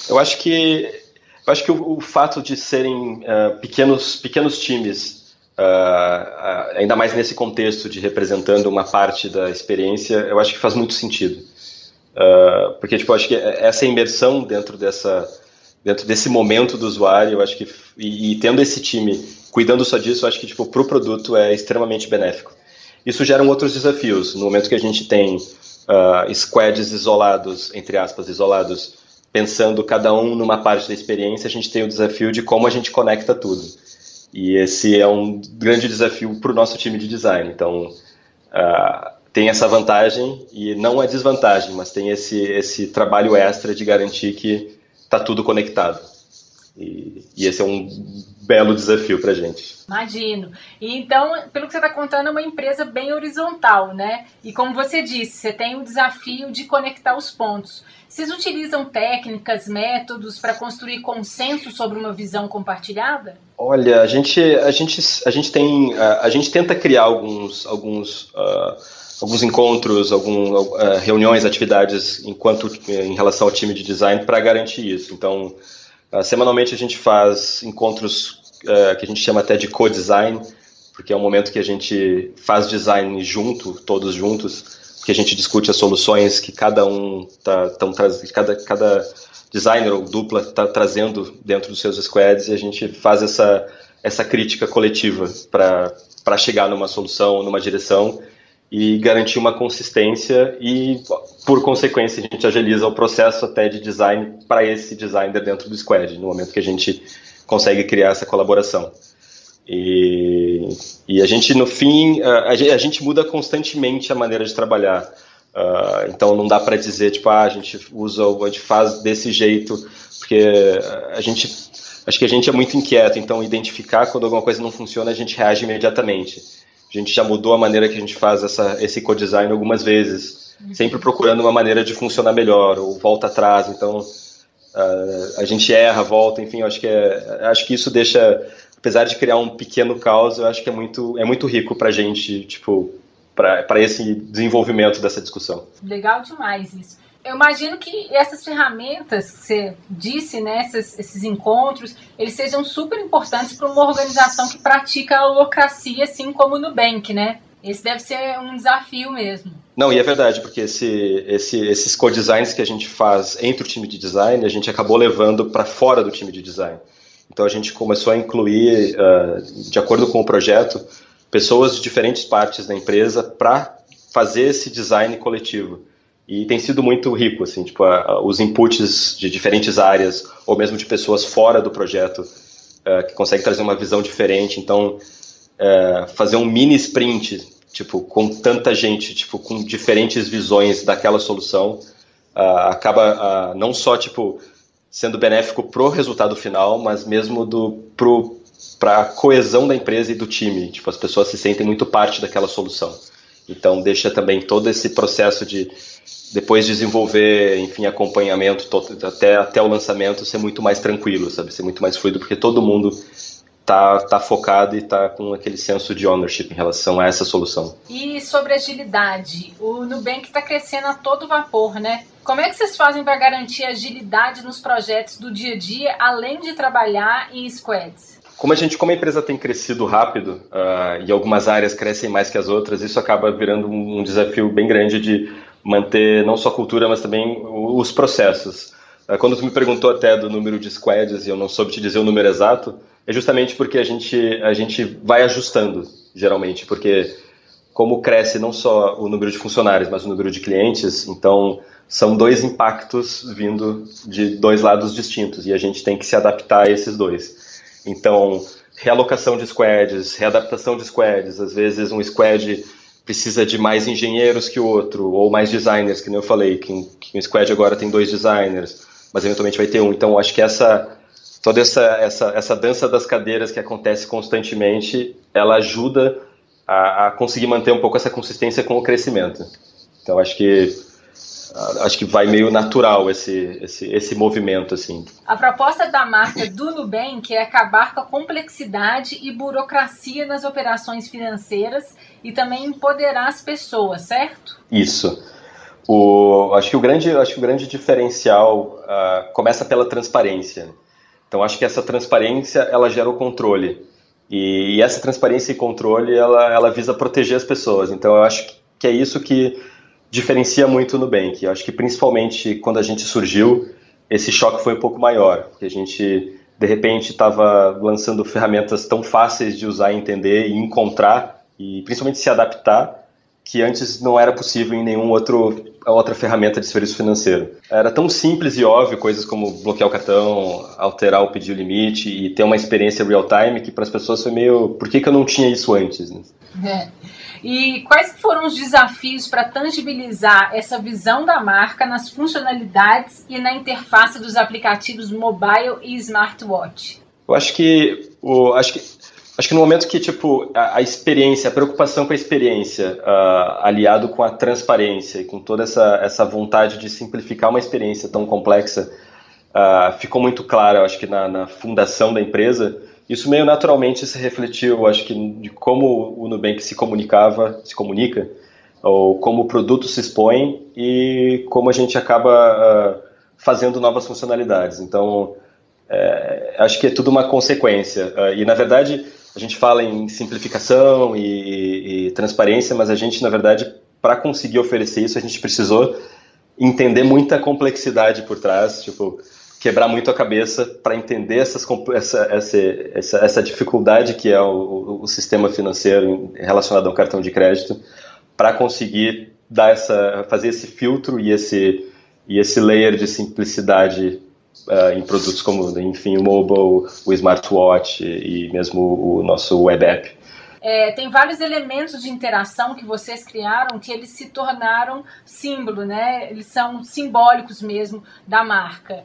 [0.09, 1.03] Eu acho que,
[1.47, 5.26] eu acho que o, o fato de serem uh, pequenos, pequenos times,
[5.59, 10.75] uh, ainda mais nesse contexto de representando uma parte da experiência, eu acho que faz
[10.75, 11.43] muito sentido.
[12.15, 15.29] Uh, porque, tipo, acho que essa imersão dentro dessa
[15.85, 19.99] dentro desse momento do usuário, eu acho que e, e tendo esse time cuidando só
[19.99, 22.53] disso, eu acho que tipo para o produto é extremamente benéfico.
[23.05, 24.35] Isso gera outros desafios.
[24.35, 28.95] No momento que a gente tem uh, squads isolados, entre aspas, isolados,
[29.33, 32.71] pensando cada um numa parte da experiência, a gente tem o desafio de como a
[32.71, 33.63] gente conecta tudo.
[34.33, 37.51] E esse é um grande desafio para o nosso time de design.
[37.51, 43.75] Então, uh, tem essa vantagem e não a desvantagem, mas tem esse, esse trabalho extra
[43.75, 46.01] de garantir que está tudo conectado.
[46.77, 47.89] E, e, esse é um
[48.43, 49.77] belo desafio para gente.
[49.89, 50.53] Imagino.
[50.81, 54.27] E então, pelo que você está contando, é uma empresa bem horizontal, né?
[54.45, 57.83] E como você disse, você tem o desafio de conectar os pontos.
[58.09, 63.39] Vocês utilizam técnicas, métodos para construir consenso sobre uma visão compartilhada?
[63.59, 68.25] Olha, a gente, a gente, a gente tem, a, a gente tenta criar alguns, alguns
[68.35, 68.77] uh,
[69.21, 74.87] alguns encontros, algumas uh, reuniões, atividades enquanto em relação ao time de design para garantir
[74.87, 75.15] isso.
[75.15, 75.55] Então,
[76.13, 80.41] uh, semanalmente a gente faz encontros uh, que a gente chama até de co-design,
[80.95, 85.37] porque é um momento que a gente faz design junto, todos juntos, que a gente
[85.37, 89.09] discute as soluções que cada um tá tão cada cada
[89.53, 93.67] designer ou dupla está trazendo dentro dos seus squads e a gente faz essa
[94.03, 98.21] essa crítica coletiva para para chegar numa solução, numa direção
[98.71, 101.01] e garantir uma consistência e,
[101.45, 105.77] por consequência, a gente agiliza o processo até de design para esse designer dentro do
[105.77, 107.03] squad, no momento que a gente
[107.47, 108.91] consegue criar essa colaboração.
[109.69, 110.69] E,
[111.09, 115.03] e a gente, no fim, a, a, gente muda constantemente a maneira de trabalhar.
[115.55, 119.33] Uh, então não dá para dizer, tipo, ah, a gente usa, a gente faz desse
[119.33, 120.79] jeito, porque
[121.13, 121.49] a gente,
[122.07, 125.15] acho que a gente é muito inquieto, então identificar quando alguma coisa não funciona, a
[125.15, 126.43] gente reage imediatamente.
[126.97, 130.57] A gente já mudou a maneira que a gente faz essa, esse co-design algumas vezes,
[130.73, 133.69] sempre procurando uma maneira de funcionar melhor, ou volta atrás.
[133.69, 138.43] Então, uh, a gente erra, volta, enfim, acho que, é, acho que isso deixa,
[138.77, 141.89] apesar de criar um pequeno caos, eu acho que é muito, é muito rico para
[141.89, 142.91] a gente, tipo,
[143.35, 145.67] para esse desenvolvimento dessa discussão.
[145.83, 151.97] Legal demais isso eu imagino que essas ferramentas que você disse, né, esses, esses encontros,
[152.19, 157.13] eles sejam super importantes para uma organização que pratica a holocracia, assim como o Nubank,
[157.13, 157.41] né?
[157.63, 159.51] Esse deve ser um desafio mesmo.
[159.77, 163.67] Não, e é verdade, porque esse, esse, esses co-designs que a gente faz entre o
[163.67, 166.79] time de design, a gente acabou levando para fora do time de design.
[167.31, 170.81] Então a gente começou a incluir, uh, de acordo com o projeto,
[171.31, 173.77] pessoas de diferentes partes da empresa para
[174.13, 175.83] fazer esse design coletivo.
[176.29, 180.77] E tem sido muito rico, assim, tipo, a, os inputs de diferentes áreas, ou mesmo
[180.77, 184.59] de pessoas fora do projeto, uh, que conseguem trazer uma visão diferente.
[184.59, 191.19] Então, uh, fazer um mini sprint tipo, com tanta gente, tipo, com diferentes visões daquela
[191.19, 191.79] solução,
[192.35, 194.41] uh, acaba não só, tipo,
[194.91, 198.35] sendo benéfico pro resultado final, mas mesmo do pro
[198.79, 200.71] para a coesão da empresa e do time.
[200.71, 202.99] Tipo, as pessoas se sentem muito parte daquela solução.
[203.49, 205.71] Então, deixa também todo esse processo de
[206.33, 208.69] depois desenvolver, enfim, acompanhamento
[209.03, 211.53] até, até o lançamento ser muito mais tranquilo, sabe?
[211.53, 212.91] Ser muito mais fluido, porque todo mundo
[213.67, 217.75] tá, tá focado e tá com aquele senso de ownership em relação a essa solução.
[217.91, 222.05] E sobre agilidade, o Nubank está crescendo a todo vapor, né?
[222.23, 226.41] Como é que vocês fazem para garantir agilidade nos projetos do dia a dia, além
[226.41, 228.17] de trabalhar em squads?
[228.37, 232.29] Como a gente, como a empresa tem crescido rápido uh, e algumas áreas crescem mais
[232.29, 235.33] que as outras, isso acaba virando um, um desafio bem grande de
[235.67, 238.73] manter não só a cultura, mas também os processos.
[239.09, 241.81] Uh, quando tu me perguntou até do número de squads e eu não soube te
[241.81, 247.17] dizer o número exato, é justamente porque a gente, a gente vai ajustando, geralmente, porque
[247.73, 252.17] como cresce não só o número de funcionários, mas o número de clientes, então são
[252.17, 256.71] dois impactos vindo de dois lados distintos e a gente tem que se adaptar a
[256.71, 257.61] esses dois.
[257.85, 258.45] Então,
[258.77, 262.65] realocação de squads, readaptação de squads, às vezes um squad
[263.07, 266.83] precisa de mais engenheiros que o outro, ou mais designers, que nem eu falei, que
[267.01, 269.93] que um squad agora tem dois designers, mas eventualmente vai ter um.
[269.93, 270.97] Então, acho que essa
[271.47, 276.19] toda essa, essa, essa dança das cadeiras que acontece constantemente, ela ajuda
[276.67, 279.47] a, a, conseguir manter um pouco essa consistência com o crescimento.
[280.03, 280.77] Então acho que
[281.81, 285.05] acho que vai meio natural esse, esse, esse movimento assim.
[285.27, 291.09] A proposta da marca do Nubank é acabar com a complexidade e burocracia nas operações
[291.09, 294.59] financeiras e também empoderar as pessoas, certo?
[294.71, 295.23] Isso.
[295.89, 300.71] O, acho que o grande, acho que o grande diferencial uh, começa pela transparência.
[301.29, 303.87] Então acho que essa transparência ela gera o controle
[304.31, 307.91] e, essa transparência e controle ela, ela visa proteger as pessoas.
[307.91, 309.61] Então eu acho que é isso que
[310.17, 311.45] diferencia muito o Nubank.
[311.45, 313.69] Eu acho que principalmente quando a gente surgiu
[314.09, 319.03] esse choque foi um pouco maior, porque a gente de repente estava lançando ferramentas tão
[319.03, 323.06] fáceis de usar, entender e encontrar e principalmente se adaptar
[323.47, 327.53] que antes não era possível em nenhum outro outra ferramenta de serviço financeiro.
[327.71, 332.31] Era tão simples e óbvio, coisas como bloquear o cartão, alterar o pedido limite e
[332.31, 335.13] ter uma experiência real time que para as pessoas foi meio, por que, que eu
[335.13, 336.11] não tinha isso antes?
[336.11, 336.23] Né?
[336.65, 336.89] É.
[337.41, 343.55] E quais foram os desafios para tangibilizar essa visão da marca nas funcionalidades e na
[343.55, 347.01] interface dos aplicativos mobile e smartwatch?
[347.29, 348.81] Eu acho que o, acho que
[349.39, 353.67] Acho que no momento que, tipo, a, a experiência, a preocupação com a experiência, uh,
[353.67, 358.25] aliado com a transparência e com toda essa, essa vontade de simplificar uma experiência tão
[358.25, 358.91] complexa,
[359.51, 364.19] uh, ficou muito claro, acho que na, na, fundação da empresa, isso meio naturalmente se
[364.19, 368.27] refletiu, acho que, de como o Nubank se comunicava, se comunica,
[368.83, 373.03] ou como o produto se expõe e como a gente acaba uh,
[373.37, 374.81] fazendo novas funcionalidades.
[374.81, 375.35] Então,
[375.89, 378.13] é, acho que é tudo uma consequência.
[378.37, 379.05] e, na verdade,
[379.37, 383.71] a gente fala em simplificação e, e, transparência, mas a gente, na verdade,
[384.01, 385.95] para conseguir oferecer isso, a gente precisou
[386.59, 389.21] entender muita complexidade por trás, tipo,
[389.61, 392.59] quebrar muito a cabeça para entender essas, essa, essa,
[392.95, 397.79] essa, essa, dificuldade que é o, o, sistema financeiro relacionado ao cartão de crédito,
[398.39, 401.87] para conseguir dar essa, fazer esse filtro e esse,
[402.27, 404.19] e esse layer de simplicidade
[404.67, 410.17] uh, em produtos como, enfim, o mobile, o smartwatch e, mesmo o nosso web app.
[410.61, 416.29] É, tem vários elementos de interação que vocês criaram que eles se tornaram símbolo, né?
[416.31, 419.05] Eles são simbólicos mesmo da marca.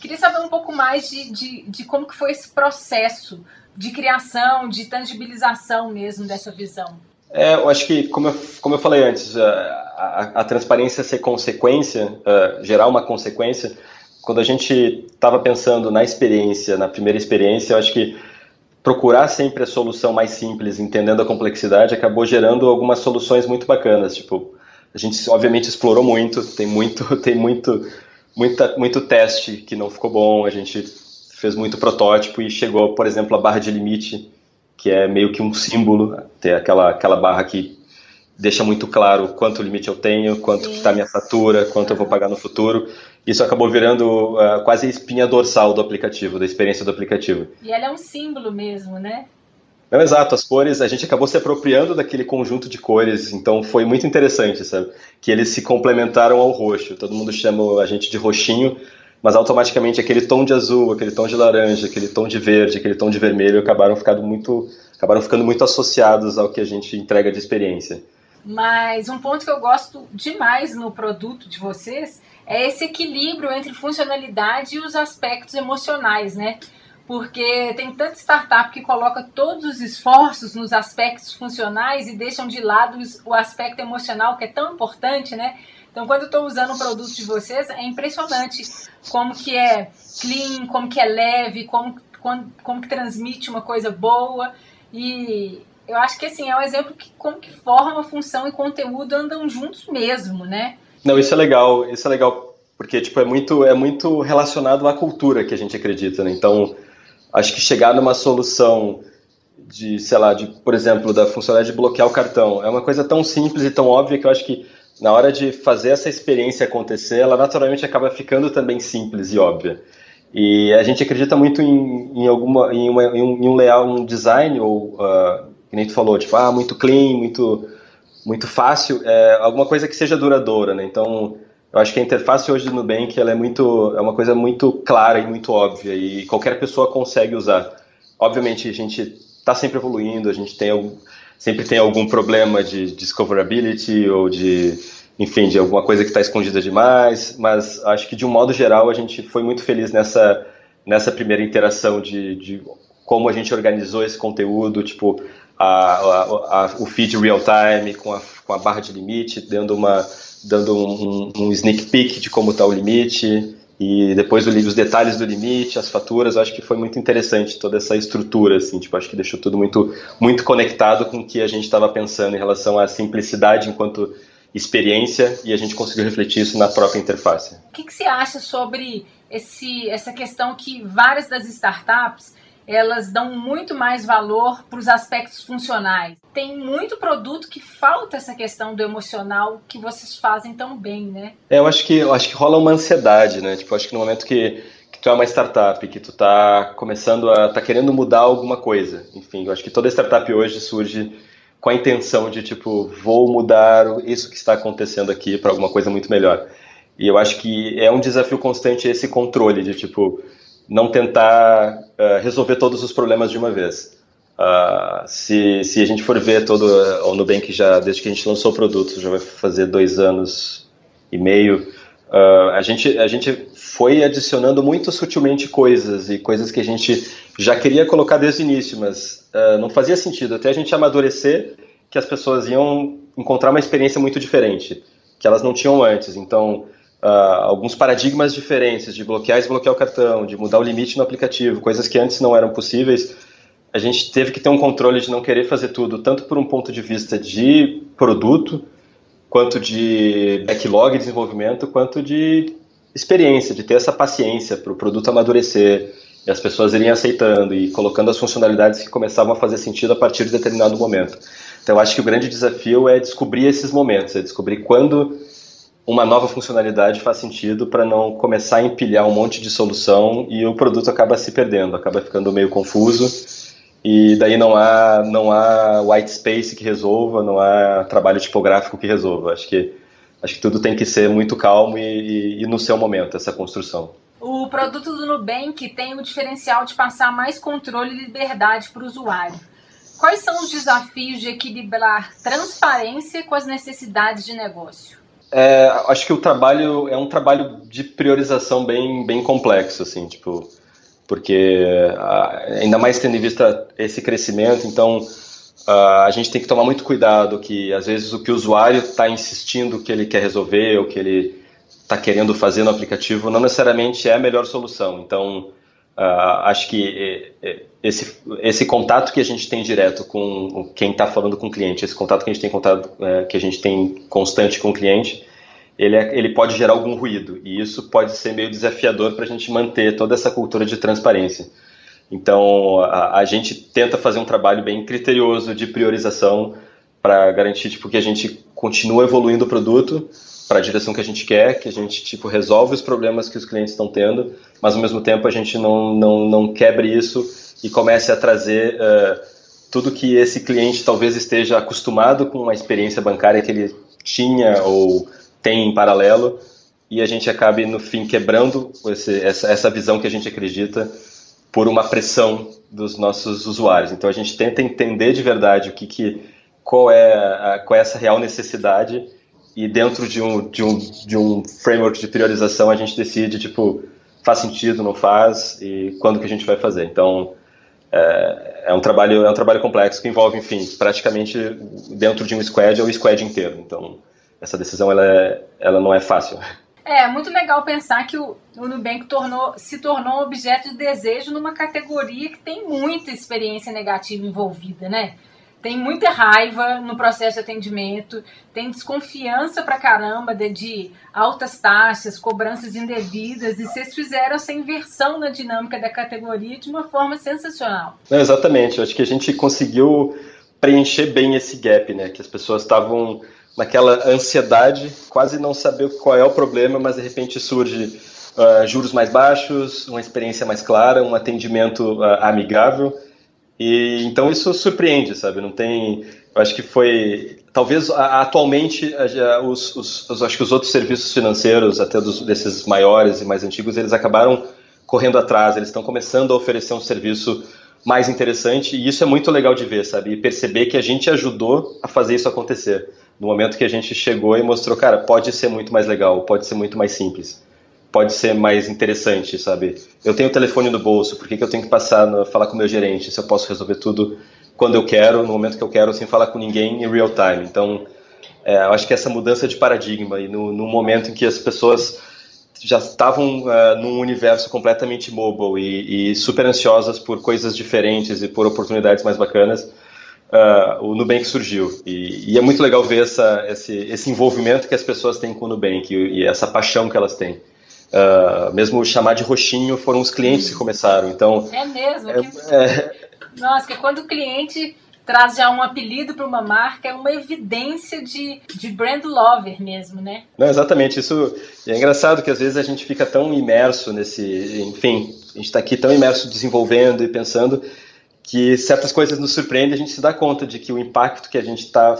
[0.00, 3.44] Queria saber um pouco mais de, de, de como que foi esse processo
[3.76, 6.96] de criação, de tangibilização mesmo dessa visão.
[7.30, 9.50] É, eu acho que, como eu, como eu falei antes, a,
[9.96, 13.76] a, a transparência ser consequência, uh, gerar uma consequência,
[14.24, 18.16] quando a gente estava pensando na experiência, na primeira experiência, eu acho que
[18.82, 24.14] procurar sempre a solução mais simples, entendendo a complexidade, acabou gerando algumas soluções muito bacanas.
[24.14, 24.54] Tipo,
[24.94, 27.86] a gente obviamente explorou muito, tem muito, tem muito,
[28.36, 30.44] muita, muito teste que não ficou bom.
[30.44, 30.82] A gente
[31.34, 34.30] fez muito protótipo e chegou, por exemplo, a barra de limite,
[34.76, 37.78] que é meio que um símbolo, ter aquela aquela barra que
[38.38, 42.06] deixa muito claro quanto limite eu tenho, quanto está a minha fatura, quanto eu vou
[42.06, 42.88] pagar no futuro.
[43.26, 47.46] Isso acabou virando uh, quase a espinha dorsal do aplicativo, da experiência do aplicativo.
[47.62, 49.24] E ela é um símbolo mesmo, né?
[49.90, 53.84] Não, exato, as cores, a gente acabou se apropriando daquele conjunto de cores, então foi
[53.84, 54.90] muito interessante, sabe?
[55.20, 56.96] Que eles se complementaram ao roxo.
[56.96, 58.76] Todo mundo chama a gente de roxinho,
[59.22, 62.94] mas automaticamente aquele tom de azul, aquele tom de laranja, aquele tom de verde, aquele
[62.94, 67.30] tom de vermelho acabaram ficando muito, acabaram ficando muito associados ao que a gente entrega
[67.30, 68.02] de experiência.
[68.44, 73.72] Mas um ponto que eu gosto demais no produto de vocês é esse equilíbrio entre
[73.72, 76.58] funcionalidade e os aspectos emocionais, né?
[77.06, 82.60] Porque tem tanta startup que coloca todos os esforços nos aspectos funcionais e deixam de
[82.60, 85.58] lado o aspecto emocional que é tão importante, né?
[85.90, 88.62] Então, quando eu estou usando o produto de vocês, é impressionante
[89.10, 93.90] como que é clean, como que é leve, como, como, como que transmite uma coisa
[93.90, 94.52] boa.
[94.92, 99.12] E eu acho que assim, é um exemplo que como que forma, função e conteúdo
[99.12, 100.78] andam juntos mesmo, né?
[101.04, 104.94] Não, isso é legal, isso é legal, porque tipo, é muito, é muito relacionado à
[104.94, 106.30] cultura que a gente acredita, né?
[106.30, 106.74] Então,
[107.32, 109.00] acho que chegar numa solução
[109.58, 113.04] de, sei lá, de, por exemplo, da funcionalidade de bloquear o cartão, é uma coisa
[113.04, 114.66] tão simples e tão óbvia que eu acho que
[115.00, 119.82] na hora de fazer essa experiência acontecer, ela naturalmente acaba ficando também simples e óbvia.
[120.32, 123.88] E a gente acredita muito em, em alguma, em, uma, em, um, em um layout,
[123.88, 127.68] um design ou uh, que nem tu falou, tipo, ah, muito clean, muito,
[128.24, 130.84] muito fácil, é alguma coisa que seja duradoura, né?
[130.84, 131.36] Então,
[131.72, 134.72] eu acho que a interface hoje do Nubank ela é muito, é uma coisa muito
[134.72, 137.76] clara e muito óbvia e qualquer pessoa consegue usar.
[138.18, 140.96] Obviamente, a gente está sempre evoluindo, a gente tem algum,
[141.38, 144.78] sempre tem algum problema de discoverability ou de,
[145.18, 148.88] enfim, de alguma coisa que está escondida demais, mas acho que de um modo geral
[148.88, 150.46] a gente foi muito feliz nessa
[150.86, 152.62] nessa primeira interação de, de
[153.04, 155.22] como a gente organizou esse conteúdo, tipo,
[155.58, 160.06] a, a, a, o feed real time com a, com barra de limite, dando, uma,
[160.44, 165.24] dando um, um sneak peek de como está o limite, e depois os detalhes do
[165.24, 169.16] limite, as faturas, acho que foi muito interessante toda essa estrutura, assim, tipo, acho que
[169.16, 172.86] deixou tudo muito, muito conectado com o que a gente estava pensando em relação à
[172.86, 174.14] simplicidade enquanto
[174.54, 177.56] experiência e a gente conseguiu refletir isso na própria interface.
[177.70, 182.32] O que, que você acha sobre esse, essa questão que várias das startups
[182.66, 186.16] elas dão muito mais valor para os aspectos funcionais.
[186.32, 191.32] Tem muito produto que falta essa questão do emocional que vocês fazem tão bem, né?
[191.48, 193.56] É, eu acho que eu acho que rola uma ansiedade, né?
[193.56, 197.30] Tipo, acho que no momento que, que tu é uma startup, que tu tá começando
[197.30, 201.12] a tá querendo mudar alguma coisa, enfim, eu acho que toda startup hoje surge
[201.60, 205.88] com a intenção de tipo, vou mudar isso que está acontecendo aqui para alguma coisa
[205.88, 206.46] muito melhor.
[206.98, 210.22] E eu acho que é um desafio constante esse controle de tipo,
[210.68, 213.94] não tentar uh, resolver todos os problemas de uma vez.
[214.36, 218.12] Uh, se, se a gente for ver todo uh, o Nubank já desde que a
[218.12, 220.68] gente lançou o produto já vai fazer dois anos
[221.12, 221.68] e meio
[222.08, 227.08] uh, a gente a gente foi adicionando muito sutilmente coisas e coisas que a gente
[227.38, 231.54] já queria colocar desde o início mas não fazia sentido até a gente amadurecer
[231.88, 234.82] que as pessoas iam encontrar uma experiência muito diferente
[235.16, 236.64] que elas não tinham antes então
[237.04, 241.02] uh, alguns paradigmas diferentes de bloquear e desbloquear o cartão, de mudar o limite no
[241.02, 243.14] aplicativo, coisas que antes não eram possíveis,
[243.72, 246.44] a gente teve que ter um controle de não querer fazer tudo, tanto por um
[246.44, 248.64] ponto de vista de produto,
[249.28, 252.54] quanto de backlog de desenvolvimento, quanto de
[252.94, 255.92] experiência, de ter essa paciência para o produto amadurecer
[256.24, 259.96] e as pessoas irem aceitando e colocando as funcionalidades que começavam a fazer sentido a
[259.96, 261.18] partir de determinado momento.
[261.62, 265.18] Então, eu acho que o grande desafio é descobrir esses momentos, é descobrir quando
[265.86, 270.46] uma nova funcionalidade faz sentido para não começar a empilhar um monte de solução e
[270.46, 273.06] o produto acaba se perdendo, acaba ficando meio confuso
[273.84, 278.86] e daí não há não há white space que resolva, não há trabalho tipográfico que
[278.86, 279.34] resolva.
[279.34, 279.74] Acho que
[280.22, 283.32] acho que tudo tem que ser muito calmo e, e, e no seu momento essa
[283.32, 283.90] construção.
[284.18, 288.86] O produto do Nubank tem o diferencial de passar mais controle e liberdade para o
[288.86, 289.38] usuário.
[289.98, 295.03] Quais são os desafios de equilibrar transparência com as necessidades de negócio?
[295.36, 300.48] É, acho que o trabalho é um trabalho de priorização bem, bem complexo, assim, tipo,
[301.08, 301.66] porque
[302.60, 305.04] ainda mais tendo em vista esse crescimento, então
[305.66, 309.08] a gente tem que tomar muito cuidado que às vezes o que o usuário está
[309.08, 314.08] insistindo que ele quer resolver ou que ele está querendo fazer no aplicativo não necessariamente
[314.08, 315.00] é a melhor solução.
[315.00, 315.48] Então
[315.96, 317.32] Uh, acho que
[317.80, 321.84] esse, esse contato que a gente tem direto com quem está falando com o cliente,
[321.84, 324.72] esse contato que a gente tem contato, uh, que a gente tem constante com o
[324.72, 325.24] cliente,
[325.78, 329.28] ele, é, ele pode gerar algum ruído e isso pode ser meio desafiador para a
[329.28, 331.46] gente manter toda essa cultura de transparência.
[332.10, 336.54] Então a, a, gente tenta fazer um trabalho bem criterioso de priorização
[337.02, 340.08] para garantir tipo, que a gente continue evoluindo o produto
[340.48, 343.36] para a direção que a gente quer, que a gente tipo resolve os problemas que
[343.36, 344.34] os clientes estão tendo,
[344.64, 347.22] mas ao mesmo tempo a gente não, não, não quebre isso
[347.62, 349.20] e comece a trazer uh,
[349.70, 355.06] tudo que esse cliente talvez esteja acostumado com a experiência bancária que ele tinha ou
[355.42, 356.38] tem em paralelo
[356.90, 360.90] e a gente acabe no fim quebrando esse, essa, essa visão que a gente acredita
[361.52, 363.92] por uma pressão dos nossos usuários.
[363.92, 366.22] Então a gente tenta entender de verdade o que, que
[366.62, 369.06] qual é a, qual é essa real necessidade
[369.54, 373.84] e dentro de um, de um, de um framework de priorização a gente decide tipo
[374.24, 376.84] faz sentido, não faz e quando que a gente vai fazer.
[376.84, 377.34] Então
[377.92, 381.38] é, é um trabalho é um trabalho complexo que envolve, enfim, praticamente
[381.90, 383.60] dentro de um squad ou o squad inteiro.
[383.60, 383.98] Então
[384.40, 386.38] essa decisão ela, é, ela não é fácil.
[386.84, 391.54] É, muito legal pensar que o, o Nubank tornou, se tornou objeto de desejo numa
[391.54, 395.14] categoria que tem muita experiência negativa envolvida, né?
[395.64, 402.18] Tem muita raiva no processo de atendimento, tem desconfiança pra caramba de, de altas taxas,
[402.18, 407.96] cobranças indevidas, e vocês fizeram essa inversão na dinâmica da categoria de uma forma sensacional.
[408.10, 410.14] É, exatamente, eu acho que a gente conseguiu
[410.60, 412.10] preencher bem esse gap, né?
[412.10, 413.22] Que as pessoas estavam
[413.56, 417.98] naquela ansiedade, quase não saber qual é o problema, mas de repente surge
[418.36, 422.94] uh, juros mais baixos, uma experiência mais clara, um atendimento uh, amigável.
[423.58, 425.40] E então isso surpreende, sabe?
[425.40, 428.94] Não tem, eu acho que foi talvez atualmente
[429.44, 433.44] os, os, os, acho que os outros serviços financeiros, até dos, desses maiores e mais
[433.44, 434.44] antigos, eles acabaram
[434.86, 435.56] correndo atrás.
[435.56, 437.44] Eles estão começando a oferecer um serviço
[437.84, 440.12] mais interessante e isso é muito legal de ver, sabe?
[440.12, 442.88] E perceber que a gente ajudou a fazer isso acontecer
[443.20, 446.46] no momento que a gente chegou e mostrou, cara, pode ser muito mais legal, pode
[446.46, 447.43] ser muito mais simples,
[447.94, 449.76] pode ser mais interessante, sabe?
[450.04, 452.48] Eu tenho o telefone no bolso, por que, que eu tenho que passar, no, falar
[452.48, 454.18] com o meu gerente, se eu posso resolver tudo
[454.56, 457.44] quando eu quero, no momento que eu quero, sem falar com ninguém em real time.
[457.44, 457.86] Então,
[458.44, 461.38] é, eu acho que essa mudança de paradigma e no, no momento em que as
[461.38, 462.00] pessoas
[462.60, 468.28] já estavam uh, num universo completamente mobile e, e super ansiosas por coisas diferentes e
[468.28, 471.70] por oportunidades mais bacanas, uh, o Nubank surgiu.
[471.86, 475.44] E, e, é muito legal ver essa, esse, esse, envolvimento que as pessoas têm com
[475.44, 477.40] o Nubank e, e essa paixão que elas têm.
[477.94, 481.08] Uh, mesmo chamar de roxinho foram os clientes que começaram.
[481.10, 482.10] Então, é mesmo?
[482.10, 482.38] É, que...
[482.52, 483.08] é...
[483.38, 484.76] Nossa, que quando o cliente
[485.06, 490.00] traz já um apelido para uma marca, é uma evidência de, de brand lover mesmo,
[490.00, 490.24] né?
[490.36, 490.98] Não, exatamente.
[490.98, 491.36] Isso
[491.68, 494.60] é engraçado que às vezes a gente fica tão imerso nesse.
[494.62, 497.62] Enfim, a gente está aqui tão imerso desenvolvendo e pensando
[498.24, 501.38] que certas coisas nos surpreendem, a gente se dá conta de que o impacto que
[501.38, 501.96] a gente está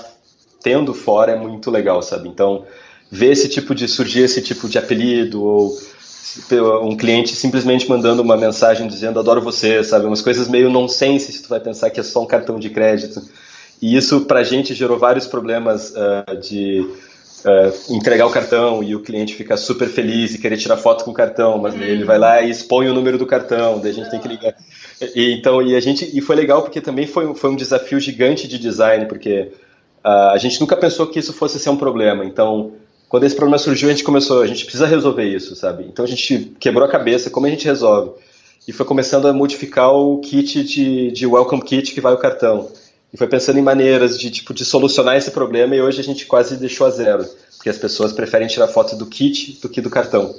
[0.60, 2.28] tendo fora é muito legal, sabe?
[2.28, 2.64] Então,
[3.10, 5.76] ver esse tipo de surgir esse tipo de apelido ou
[6.82, 10.06] um cliente simplesmente mandando uma mensagem dizendo adoro você, sabe?
[10.06, 13.22] Umas coisas meio nonsense se tu vai pensar que é só um cartão de crédito.
[13.80, 16.80] E isso pra gente gerou vários problemas uh, de
[17.44, 21.10] uh, entregar o cartão e o cliente ficar super feliz e querer tirar foto com
[21.10, 24.10] o cartão, mas ele vai lá e expõe o número do cartão, daí a gente
[24.10, 24.54] tem que ligar.
[25.14, 28.48] E, então, e a gente e foi legal porque também foi, foi um desafio gigante
[28.48, 29.52] de design, porque
[30.04, 32.24] uh, a gente nunca pensou que isso fosse ser um problema.
[32.24, 32.72] Então,
[33.14, 35.84] quando esse problema surgiu, a gente começou, a gente precisa resolver isso, sabe?
[35.84, 38.10] Então a gente quebrou a cabeça, como a gente resolve?
[38.66, 42.72] E foi começando a modificar o kit de, de welcome kit que vai o cartão.
[43.12, 46.26] E foi pensando em maneiras de tipo de solucionar esse problema e hoje a gente
[46.26, 47.24] quase deixou a zero,
[47.56, 50.34] porque as pessoas preferem tirar foto do kit do que do cartão.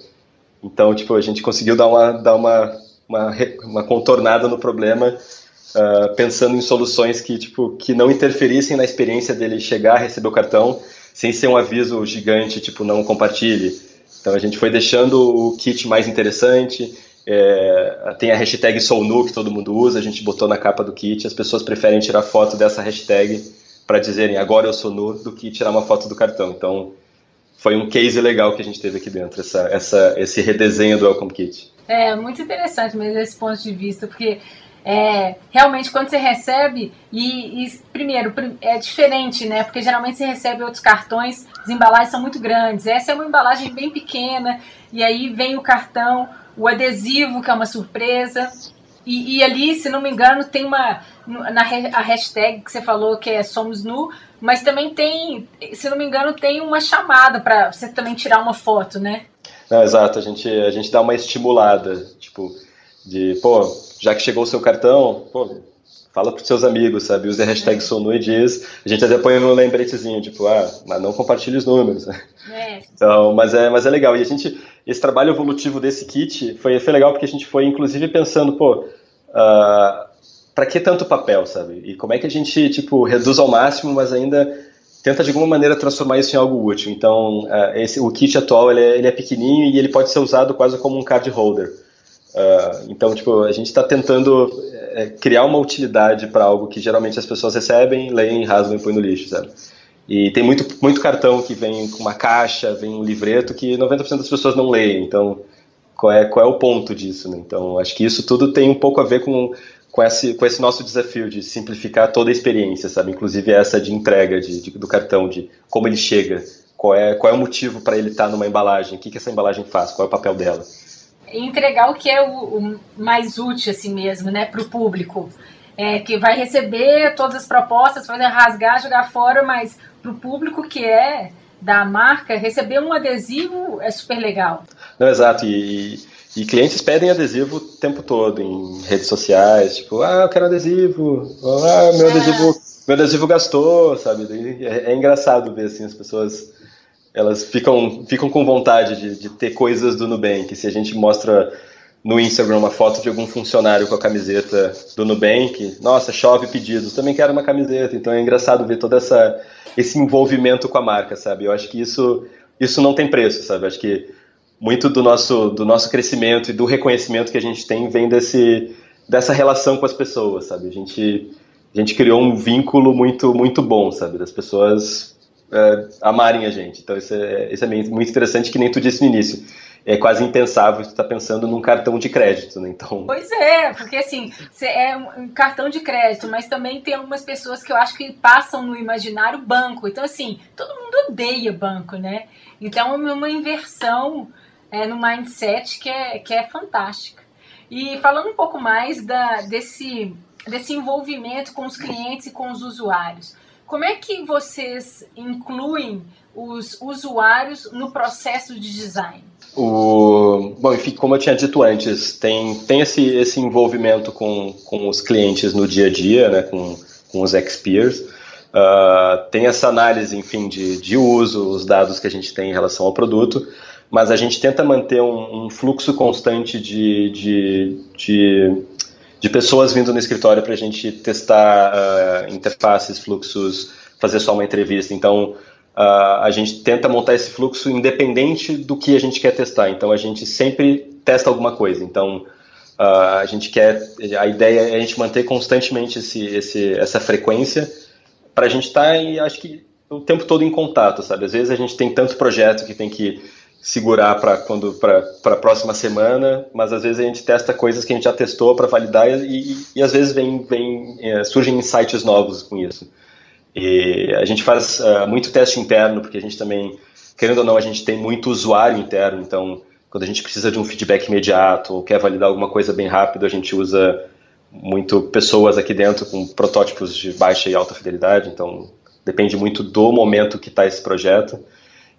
[0.62, 3.32] Então, tipo, a gente conseguiu dar uma, dar uma uma,
[3.64, 5.18] uma contornada no problema,
[5.76, 10.32] uh, pensando em soluções que, tipo, que não interferissem na experiência dele chegar, receber o
[10.32, 10.82] cartão,
[11.16, 13.80] sem ser um aviso gigante, tipo, não compartilhe.
[14.20, 16.94] Então a gente foi deixando o kit mais interessante,
[17.26, 20.92] é, tem a hashtag SouNu que todo mundo usa, a gente botou na capa do
[20.92, 23.42] kit, as pessoas preferem tirar foto dessa hashtag
[23.88, 26.50] para dizerem agora eu sou nu do que tirar uma foto do cartão.
[26.50, 26.92] Então
[27.58, 31.06] foi um case legal que a gente teve aqui dentro, essa, essa, esse redesenho do
[31.06, 31.72] Welcome Kit.
[31.88, 34.40] É muito interessante mesmo esse ponto de vista, porque
[34.86, 38.32] é, realmente quando você recebe, e, e, primeiro,
[38.62, 39.64] é diferente, né?
[39.64, 42.86] Porque geralmente você recebe outros cartões, as embalagens são muito grandes.
[42.86, 44.60] Essa é uma embalagem bem pequena,
[44.94, 48.52] e aí vem o cartão, o adesivo, que é uma surpresa.
[49.04, 51.02] E, e ali, se não me engano, tem uma.
[51.26, 55.98] Na a hashtag que você falou que é Somos Nu, mas também tem, se não
[55.98, 59.26] me engano, tem uma chamada para você também tirar uma foto, né?
[59.70, 62.52] Não, exato, a gente, a gente dá uma estimulada, tipo,
[63.04, 63.64] de, pô,
[64.06, 65.50] já que chegou o seu cartão, pô,
[66.14, 67.28] fala pros seus amigos, sabe?
[67.28, 68.64] Use a hashtag Sonu e diz.
[68.86, 72.08] A gente até põe um lembretezinho, tipo, ah, mas não compartilhe os números.
[72.08, 72.82] É.
[72.94, 74.16] Então, mas é, mas é legal.
[74.16, 77.66] E a gente, esse trabalho evolutivo desse kit foi, foi legal porque a gente foi,
[77.66, 78.86] inclusive, pensando, pô,
[79.30, 80.06] uh,
[80.54, 81.82] para que tanto papel, sabe?
[81.84, 84.48] E como é que a gente, tipo, reduz ao máximo, mas ainda
[85.04, 86.92] tenta de alguma maneira transformar isso em algo útil.
[86.92, 90.20] Então, uh, esse, o kit atual ele é, ele é, pequenininho e ele pode ser
[90.20, 91.85] usado quase como um card holder.
[92.36, 94.52] Uh, então, tipo, a gente está tentando
[94.92, 98.94] é, criar uma utilidade para algo que geralmente as pessoas recebem, leem, rasgam e põem
[98.94, 99.50] no lixo, sabe?
[100.08, 104.18] E tem muito, muito cartão que vem com uma caixa, vem um livreto que 90%
[104.18, 105.04] das pessoas não leem.
[105.04, 105.40] Então,
[105.96, 107.30] qual é, qual é o ponto disso?
[107.30, 107.38] Né?
[107.38, 109.52] Então, acho que isso tudo tem um pouco a ver com,
[109.92, 113.12] com, esse, com esse nosso desafio de simplificar toda a experiência, sabe?
[113.12, 116.44] Inclusive essa de entrega de, de do cartão, de como ele chega,
[116.78, 119.18] qual é, qual é o motivo para ele estar tá numa embalagem, o que, que
[119.18, 120.64] essa embalagem faz, qual é o papel dela.
[121.32, 125.30] Entregar o que é o, o mais útil, assim mesmo, né, para o público.
[125.78, 130.68] É, que vai receber todas as propostas, fazer rasgar, jogar fora, mas para o público
[130.70, 134.64] que é da marca, receber um adesivo é super legal.
[135.00, 135.46] Não, exato.
[135.46, 136.00] E,
[136.36, 141.36] e, clientes pedem adesivo o tempo todo em redes sociais, tipo, ah, eu quero adesivo,
[141.44, 142.56] ah, meu adesivo,
[142.88, 144.28] meu adesivo gastou, sabe?
[144.64, 146.54] É, é, engraçado ver assim as pessoas
[147.16, 150.54] elas ficam, ficam com vontade de, de ter coisas do Nubank.
[150.54, 151.52] Se a gente mostra
[152.04, 156.94] no Instagram uma foto de algum funcionário com a camiseta do Nubank, nossa, chove pedidos,
[156.94, 157.96] também quero uma camiseta.
[157.96, 159.42] Então é engraçado ver toda essa
[159.78, 161.46] esse envolvimento com a marca, sabe?
[161.46, 162.26] Eu acho que isso
[162.60, 163.64] isso não tem preço, sabe?
[163.64, 164.10] Eu acho que
[164.60, 168.76] muito do nosso do nosso crescimento e do reconhecimento que a gente tem vem desse
[169.08, 170.68] dessa relação com as pessoas, sabe?
[170.68, 171.32] A gente
[171.74, 174.18] a gente criou um vínculo muito muito bom, sabe?
[174.18, 175.15] Das pessoas
[175.56, 176.82] é, amarem a gente.
[176.82, 179.44] Então isso é, isso é muito interessante que nem tu disse no início
[179.86, 182.70] é quase impensável tu tá pensando num cartão de crédito, né?
[182.70, 183.06] Então.
[183.06, 187.72] Pois é, porque assim, é um cartão de crédito, mas também tem algumas pessoas que
[187.72, 189.88] eu acho que passam no imaginário banco.
[189.88, 192.26] Então, assim, todo mundo odeia banco, né?
[192.60, 194.28] Então é uma inversão
[194.72, 197.24] é, no mindset que é, que é fantástica.
[197.70, 200.16] E falando um pouco mais da, desse,
[200.48, 203.36] desse envolvimento com os clientes e com os usuários.
[203.66, 206.04] Como é que vocês incluem
[206.36, 209.24] os usuários no processo de design?
[209.56, 214.90] O, bom, enfim, como eu tinha dito antes, tem, tem esse, esse envolvimento com, com
[214.90, 216.78] os clientes no dia a dia, né, com,
[217.12, 218.00] com os experts.
[218.00, 222.54] Uh, tem essa análise, enfim, de, de uso, os dados que a gente tem em
[222.54, 223.48] relação ao produto,
[223.90, 228.64] mas a gente tenta manter um, um fluxo constante de, de, de,
[229.26, 234.44] de, pessoas vindo no escritório para a gente testar uh, interfaces, fluxos, fazer só uma
[234.44, 234.94] entrevista.
[234.94, 235.36] Então,
[235.78, 239.70] Uh, a gente tenta montar esse fluxo independente do que a gente quer testar.
[239.70, 241.84] Então a gente sempre testa alguma coisa.
[241.84, 242.26] Então
[242.80, 243.82] uh, a gente quer,
[244.18, 247.70] a ideia é a gente manter constantemente esse, esse, essa frequência
[248.34, 251.26] para a gente estar, tá, acho que o tempo todo em contato, sabe?
[251.26, 253.22] Às vezes a gente tem tanto projeto que tem que
[253.66, 257.92] segurar para quando para a próxima semana, mas às vezes a gente testa coisas que
[257.92, 261.58] a gente já testou para validar e, e, e, às vezes vem, vem é, surgem
[261.58, 262.88] insights novos com isso.
[263.56, 266.78] E a gente faz uh, muito teste interno, porque a gente também,
[267.18, 270.60] querendo ou não, a gente tem muito usuário interno, então quando a gente precisa de
[270.60, 274.00] um feedback imediato ou quer validar alguma coisa bem rápido, a gente usa
[274.52, 278.70] muito pessoas aqui dentro com protótipos de baixa e alta fidelidade, então
[279.04, 281.40] depende muito do momento que está esse projeto.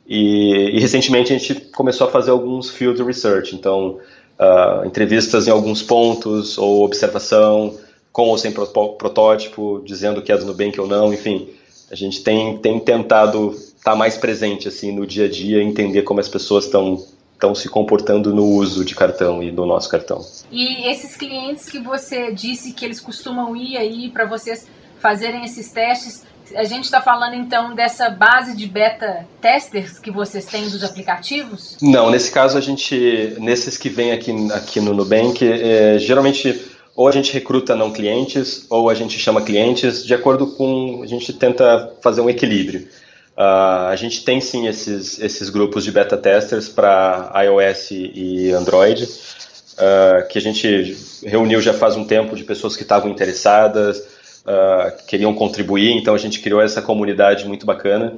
[0.09, 3.99] E, e, recentemente a gente começou a fazer alguns field research, então
[4.39, 7.77] uh, entrevistas em alguns pontos ou observação,
[8.13, 11.49] com ou sem protótipo, dizendo que é do Nubank ou não, enfim.
[11.91, 16.03] A gente tem, tem tentado estar tá mais presente assim no dia a dia, entender
[16.03, 17.05] como as pessoas estão
[17.37, 20.25] estão se comportando no uso de cartão e do nosso cartão.
[20.51, 24.67] E esses clientes que você disse que eles costumam ir aí para vocês
[24.99, 26.25] fazerem esses testes,
[26.55, 31.77] a gente está falando então dessa base de beta testers que vocês têm dos aplicativos?
[31.83, 37.07] Não, nesse caso a gente, nesses que vêm aqui, aqui no Nubank, é, geralmente ou
[37.07, 41.03] a gente recruta não clientes, ou a gente chama clientes, de acordo com.
[41.03, 42.89] A gente tenta fazer um equilíbrio.
[43.37, 49.05] Uh, a gente tem sim esses, esses grupos de beta testers para iOS e Android,
[49.05, 54.03] uh, que a gente reuniu já faz um tempo de pessoas que estavam interessadas,
[54.47, 58.15] uh, queriam contribuir, então a gente criou essa comunidade muito bacana.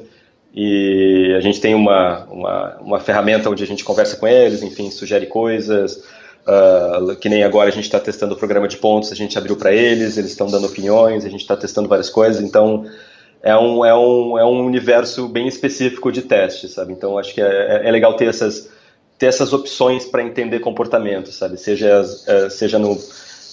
[0.54, 4.90] E a gente tem uma, uma, uma ferramenta onde a gente conversa com eles, enfim,
[4.90, 6.02] sugere coisas,
[6.48, 9.54] Uh, que nem agora a gente está testando o programa de pontos, a gente abriu
[9.54, 12.86] para eles, eles estão dando opiniões, a gente está testando várias coisas, então
[13.42, 16.94] é um, é, um, é um universo bem específico de testes, sabe?
[16.94, 18.70] Então acho que é, é, é legal ter essas,
[19.18, 21.58] ter essas opções para entender comportamento, sabe?
[21.58, 22.98] Seja, uh, seja no,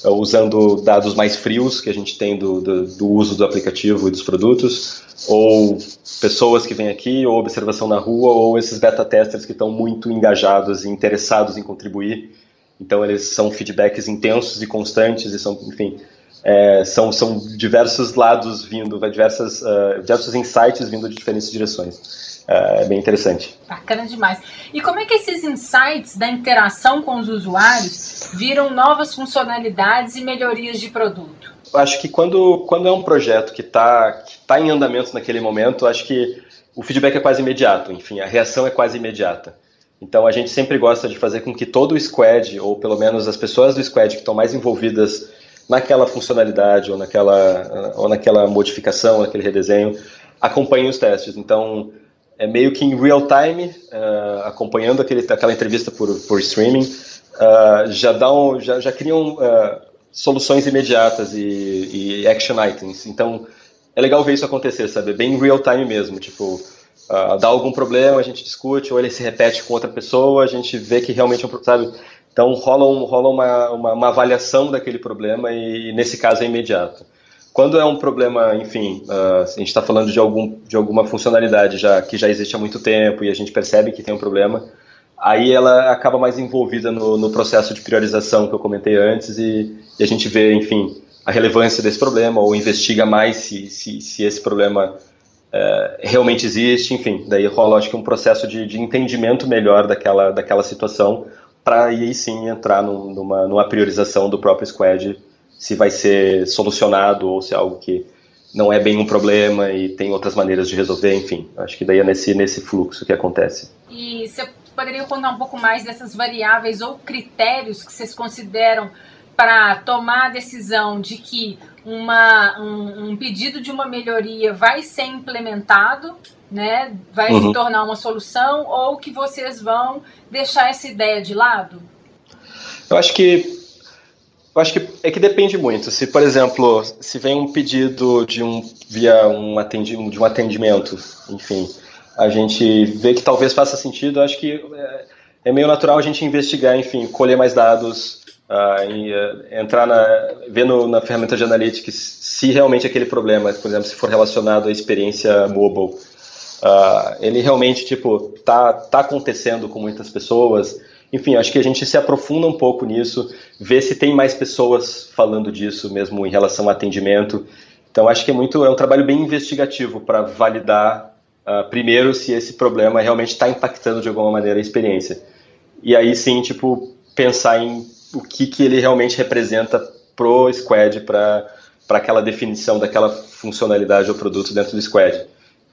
[0.03, 4.11] usando dados mais frios que a gente tem do, do, do, uso do aplicativo e
[4.11, 5.77] dos produtos, ou
[6.21, 10.11] pessoas que vêm aqui, ou observação na rua, ou esses beta testers que estão muito
[10.11, 12.31] engajados e interessados em contribuir
[12.79, 15.97] então eles são feedbacks intensos e constantes e são, enfim,
[16.43, 22.34] é, são, são diversos lados vindo, diversas, uh, diversos insights vindo de diferentes direções.
[22.47, 23.57] Uh, é bem interessante.
[23.67, 24.39] Bacana demais.
[24.71, 30.23] E como é que esses insights da interação com os usuários viram novas funcionalidades e
[30.23, 31.53] melhorias de produto?
[31.73, 35.87] Acho que quando, quando é um projeto que está que tá em andamento naquele momento,
[35.87, 36.41] acho que
[36.75, 39.57] o feedback é quase imediato, enfim, a reação é quase imediata.
[39.99, 43.27] Então a gente sempre gosta de fazer com que todo o squad, ou pelo menos
[43.27, 45.29] as pessoas do squad que estão mais envolvidas
[45.67, 49.97] naquela funcionalidade ou naquela, ou naquela modificação, naquele redesenho,
[50.39, 51.37] acompanhem os testes.
[51.37, 51.91] Então,
[52.37, 57.91] é meio que em real time, uh, acompanhando aquele, aquela entrevista por, por streaming, uh,
[57.91, 59.81] já, dão, já, já criam uh,
[60.11, 63.05] soluções imediatas e, e, action items.
[63.05, 63.47] Então,
[63.95, 65.13] é legal ver isso acontecer, sabe?
[65.13, 66.19] Bem em real time mesmo.
[66.19, 66.61] Tipo,
[67.39, 70.77] dá algum problema, a gente discute, ou ele se repete com outra pessoa, a gente
[70.77, 71.91] vê que realmente é um sabe?
[72.35, 77.05] Então rola, um, rola uma, uma, uma, avaliação daquele problema e, nesse caso é imediato.
[77.55, 81.77] Quando é um problema, enfim, uh, a gente está falando de, algum, de alguma funcionalidade
[81.77, 84.65] já que já existe há muito tempo e a gente percebe que tem um problema,
[85.17, 89.73] aí ela acaba mais envolvida no, no processo de priorização que eu comentei antes e,
[89.97, 94.25] e, a gente vê, enfim, a relevância desse problema ou investiga mais se, se, se
[94.25, 99.47] esse problema uh, realmente existe, enfim, daí rola, acho que um processo de, de entendimento
[99.47, 101.27] melhor daquela, daquela situação
[101.63, 105.17] para aí sim entrar numa, numa priorização do próprio squad
[105.57, 108.05] se vai ser solucionado ou se é algo que
[108.53, 111.49] não é bem um problema e tem outras maneiras de resolver, enfim.
[111.57, 113.69] Acho que daí é nesse, nesse fluxo que acontece.
[113.89, 118.89] E você poderia contar um pouco mais dessas variáveis ou critérios que vocês consideram
[119.35, 125.03] para tomar a decisão de que uma, um, um, pedido de uma melhoria vai ser
[125.03, 126.15] implementado,
[126.49, 127.47] né, vai uhum.
[127.47, 130.01] se tornar uma solução, ou que vocês vão
[130.31, 131.81] deixar essa ideia de lado?
[132.89, 133.64] Eu acho que
[134.55, 135.91] eu acho que é que depende muito.
[135.91, 140.97] Se, por exemplo, se vem um pedido de um via um atendimento, de um atendimento,
[141.29, 141.69] enfim,
[142.17, 144.21] a gente vê que talvez faça sentido.
[144.21, 145.05] Acho que é,
[145.45, 150.05] é meio natural a gente investigar, enfim, colher mais dados, uh, e, uh, entrar na,
[150.49, 154.71] ver na ferramenta de analytics se realmente aquele problema, por exemplo, se for relacionado à
[154.71, 155.97] experiência mobile,
[156.63, 160.79] uh, ele realmente tipo tá tá acontecendo com muitas pessoas.
[161.11, 165.09] Enfim, acho que a gente se aprofunda um pouco nisso, vê se tem mais pessoas
[165.15, 167.45] falando disso mesmo em relação ao atendimento.
[167.91, 172.33] Então acho que é muito é um trabalho bem investigativo para validar uh, primeiro se
[172.33, 175.21] esse problema realmente está impactando de alguma maneira a experiência.
[175.81, 179.79] E aí sim, tipo, pensar em o que, que ele realmente representa
[180.15, 181.47] pro squad, para
[181.89, 185.25] aquela definição daquela funcionalidade ou produto dentro do squad.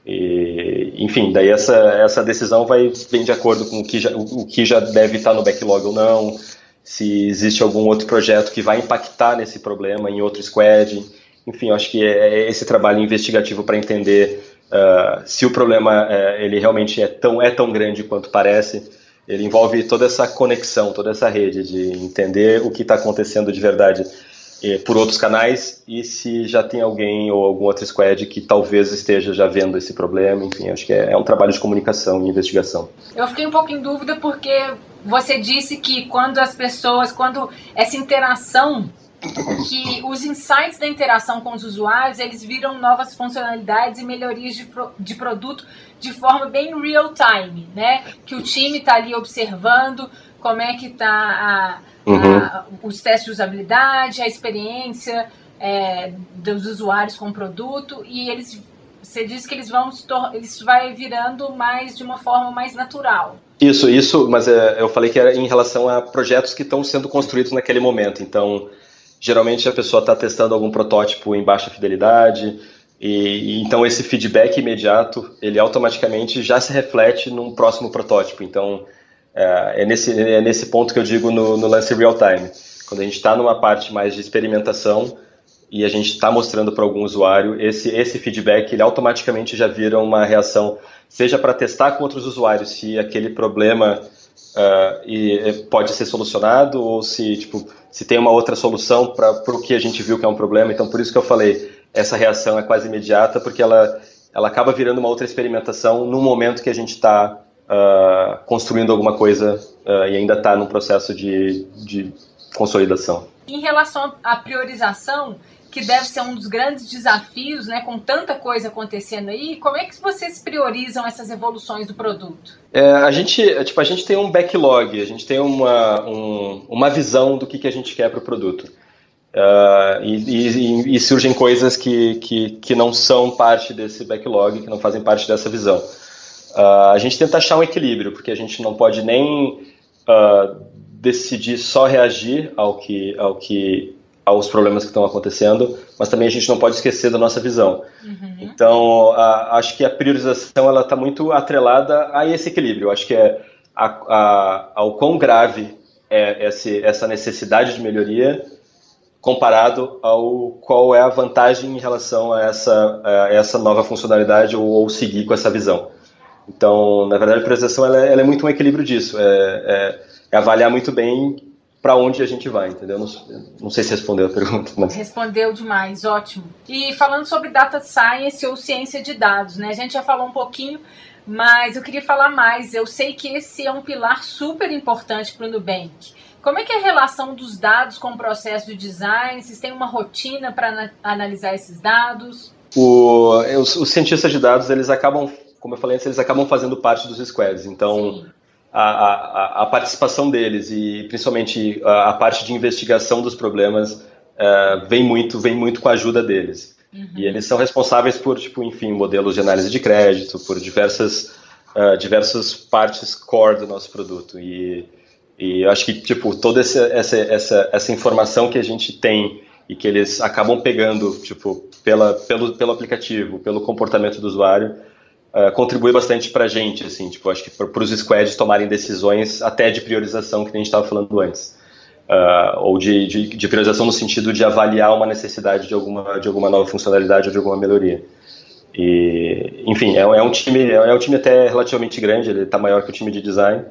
[0.05, 4.47] E, enfim, daí essa, essa decisão vai bem de acordo com o que, já, o
[4.47, 6.39] que já deve estar no backlog ou não,
[6.83, 11.05] se existe algum outro projeto que vai impactar nesse problema em outro squad.
[11.47, 16.43] Enfim, acho que é, é esse trabalho investigativo para entender uh, se o problema uh,
[16.43, 18.91] ele realmente é tão, é tão grande quanto parece
[19.27, 23.61] ele envolve toda essa conexão, toda essa rede de entender o que está acontecendo de
[23.61, 24.05] verdade
[24.85, 29.35] por outros canais e se já tem alguém ou algum outro squad que talvez esteja
[29.35, 30.45] já vendo esse problema.
[30.45, 32.89] Enfim, acho que é, é um trabalho de comunicação e investigação.
[33.15, 37.97] Eu fiquei um pouco em dúvida porque você disse que quando as pessoas, quando essa
[37.97, 38.89] interação
[39.69, 44.65] que os insights da interação com os usuários eles viram novas funcionalidades e melhorias de,
[44.65, 45.65] pro, de produto
[46.01, 48.03] de forma bem real time, né?
[48.27, 50.11] Que o time está ali observando
[50.43, 52.79] como é que está uhum.
[52.83, 55.29] os testes de usabilidade, a experiência
[55.61, 58.61] é, dos usuários com o produto e eles
[59.03, 59.91] você disse que eles vão
[60.33, 63.37] eles vai virando mais de uma forma mais natural.
[63.61, 67.09] Isso, isso, mas é, eu falei que era em relação a projetos que estão sendo
[67.09, 68.23] construídos naquele momento.
[68.23, 68.69] Então,
[69.21, 72.61] geralmente a pessoa está testando algum protótipo em baixa fidelidade,
[73.01, 78.45] e, e, então esse feedback imediato, ele automaticamente já se reflete num próximo protótipo.
[78.45, 78.87] Então
[79.35, 82.51] é, é nesse, é nesse ponto que eu digo no, no lance real time.
[82.87, 85.17] Quando a gente está numa parte mais de experimentação
[85.71, 89.99] e a gente está mostrando para algum usuário, esse, esse feedback ele automaticamente já vira
[89.99, 90.79] uma reação,
[91.09, 94.03] seja para testar com outros usuários se aquele problema
[94.55, 99.61] uh, e pode ser solucionado ou se tipo se tem uma outra solução para o
[99.61, 100.73] que a gente viu que é um problema.
[100.73, 104.01] Então, por isso que eu falei, essa reação é quase imediata, porque ela,
[104.35, 107.39] ela acaba virando uma outra experimentação no momento que a gente está
[107.73, 112.13] uh, ah, construindo alguma coisa uh, e ainda está num processo de, de
[112.55, 113.27] consolidação.
[113.49, 115.37] Em relação à priorização,
[115.71, 119.57] que deve ser um dos grandes desafios, né, com tanta coisa acontecendo aí.
[119.57, 122.59] Como é que vocês priorizam essas evoluções do produto?
[122.73, 126.91] É, a gente, tipo, a gente tem um backlog, a gente tem uma, um, uma
[126.91, 128.71] visão do que, que a gente quer para o produto.
[129.35, 134.69] Uh, e, e, e, surgem coisas que, que, que não são parte desse backlog, que
[134.69, 135.83] não fazem parte dessa visão.
[136.55, 139.63] Uh, a gente tenta achar um equilíbrio, porque a gente não pode nem
[140.09, 146.29] uh, decidir só reagir ao que, ao que, aos problemas que estão acontecendo, mas também
[146.29, 147.83] a gente não pode esquecer da nossa visão.
[148.05, 148.37] Uhum.
[148.41, 149.13] Então,
[149.51, 152.91] acho que a priorização ela está muito atrelada a esse equilíbrio.
[152.91, 153.41] Acho que é
[153.75, 155.77] a, a, ao quão grave
[156.09, 158.45] é esse, essa necessidade de melhoria
[159.23, 164.67] comparado ao qual é a vantagem em relação a essa, a essa nova funcionalidade ou,
[164.67, 165.91] ou, seguir com essa visão.
[166.49, 170.03] Então, na verdade, a priorização ela é, ela é muito um equilíbrio disso, é, é,
[170.33, 171.37] é avaliar muito bem
[171.81, 172.99] para onde a gente vai, entendeu?
[172.99, 173.09] Não,
[173.61, 174.73] não, sei se respondeu a pergunta.
[174.77, 174.95] Mas...
[174.95, 176.45] Respondeu demais, ótimo.
[176.69, 179.69] E falando sobre data science ou ciência de dados, né?
[179.69, 180.81] A gente já falou um pouquinho,
[181.27, 182.73] mas eu queria falar mais.
[182.73, 186.15] Eu sei que esse é um pilar super importante para o Nubank.
[186.41, 189.41] Como é que é a relação dos dados com o processo de design?
[189.41, 192.53] Vocês têm uma rotina para analisar esses dados?
[192.75, 195.31] O, os, os, cientistas de dados, eles acabam,
[195.63, 197.65] como eu falei antes, eles acabam fazendo parte dos squads.
[197.65, 198.27] Então,
[198.73, 204.87] a, a, a, participação deles e principalmente a, a, parte de investigação dos problemas uh,
[204.89, 206.77] vem muito vem muito com a ajuda deles.
[206.93, 207.09] Uhum.
[207.17, 211.37] E eles são responsáveis por, tipo, enfim, modelos de análise de crédito, por diversas,
[211.77, 214.39] uh, diversas partes core do nosso produto.
[214.39, 214.87] E
[215.39, 219.43] e eu acho que, tipo, toda essa, essa, essa, essa informação que a gente tem
[219.69, 224.77] e que eles acabam pegando, tipo, pela, pelo, pelo aplicativo, pelo comportamento do usuário,
[225.35, 229.43] uh, contribui bastante para a gente, assim, tipo, acho que para os squads tomarem decisões
[229.43, 231.61] até de priorização, que a gente estava falando antes.
[232.09, 236.29] Uh, ou de, de, de, priorização no sentido de avaliar uma necessidade de alguma, de
[236.29, 238.05] alguma nova funcionalidade ou de alguma melhoria.
[238.75, 242.59] E, enfim, é, é um time é, é um time até relativamente grande, ele está
[242.59, 243.65] maior que o time de design,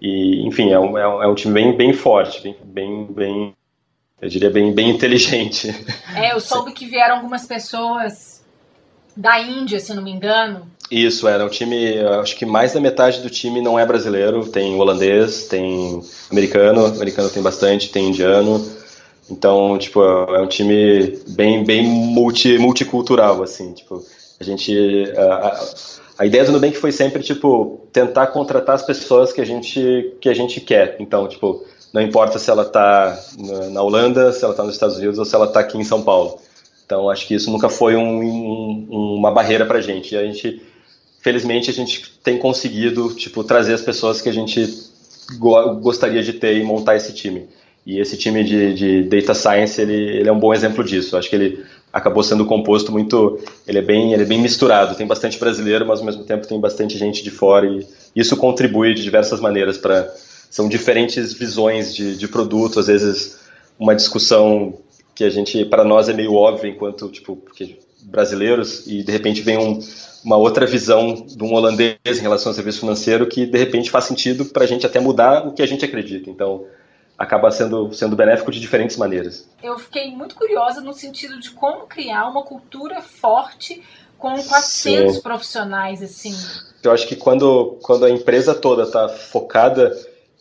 [0.00, 3.54] e, enfim, é um, é um, time bem, bem forte, bem, bem, bem,
[4.20, 5.68] eu diria bem, bem inteligente.
[6.14, 8.35] É, eu soube que vieram algumas pessoas
[9.16, 10.66] da Índia, se não me engano.
[10.90, 14.78] Isso, era um time, acho que mais da metade do time não é brasileiro, tem
[14.78, 16.00] holandês, tem
[16.30, 18.64] americano, americano tem bastante, tem indiano.
[19.28, 24.04] Então, tipo, é um time bem, bem multi, multicultural, assim, tipo,
[24.38, 24.72] a gente...
[25.16, 25.64] A, a,
[26.18, 30.28] a ideia do Nubank foi sempre, tipo, tentar contratar as pessoas que a gente, que
[30.28, 30.96] a gente quer.
[30.98, 33.18] Então, tipo, não importa se ela está
[33.70, 36.02] na Holanda, se ela está nos Estados Unidos ou se ela está aqui em São
[36.02, 36.38] Paulo.
[36.86, 40.14] Então, acho que isso nunca foi um, um, uma barreira para a gente.
[40.14, 40.62] E a gente,
[41.20, 44.64] felizmente, a gente tem conseguido, tipo, trazer as pessoas que a gente
[45.36, 47.48] go gostaria de ter e montar esse time.
[47.84, 51.16] E esse time de, de Data Science, ele, ele é um bom exemplo disso.
[51.16, 54.94] Acho que ele acabou sendo composto muito, ele é bem, ele é bem misturado.
[54.94, 57.84] Tem bastante brasileiro, mas ao mesmo tempo tem bastante gente de fora e
[58.14, 60.08] isso contribui de diversas maneiras para
[60.48, 63.40] são diferentes visões de, de produto, às vezes
[63.78, 64.78] uma discussão
[65.16, 67.42] que a gente para nós é meio óbvia enquanto tipo
[68.02, 69.80] brasileiros e de repente vem um,
[70.22, 74.04] uma outra visão de um holandês em relação ao serviço financeiro que de repente faz
[74.04, 76.30] sentido para a gente até mudar o que a gente acredita.
[76.30, 76.66] Então
[77.18, 79.48] acaba sendo, sendo benéfico de diferentes maneiras.
[79.62, 83.82] Eu fiquei muito curiosa no sentido de como criar uma cultura forte
[84.18, 85.22] com 400 Sim.
[85.22, 86.34] profissionais assim.
[86.82, 89.96] Eu acho que quando, quando a empresa toda está focada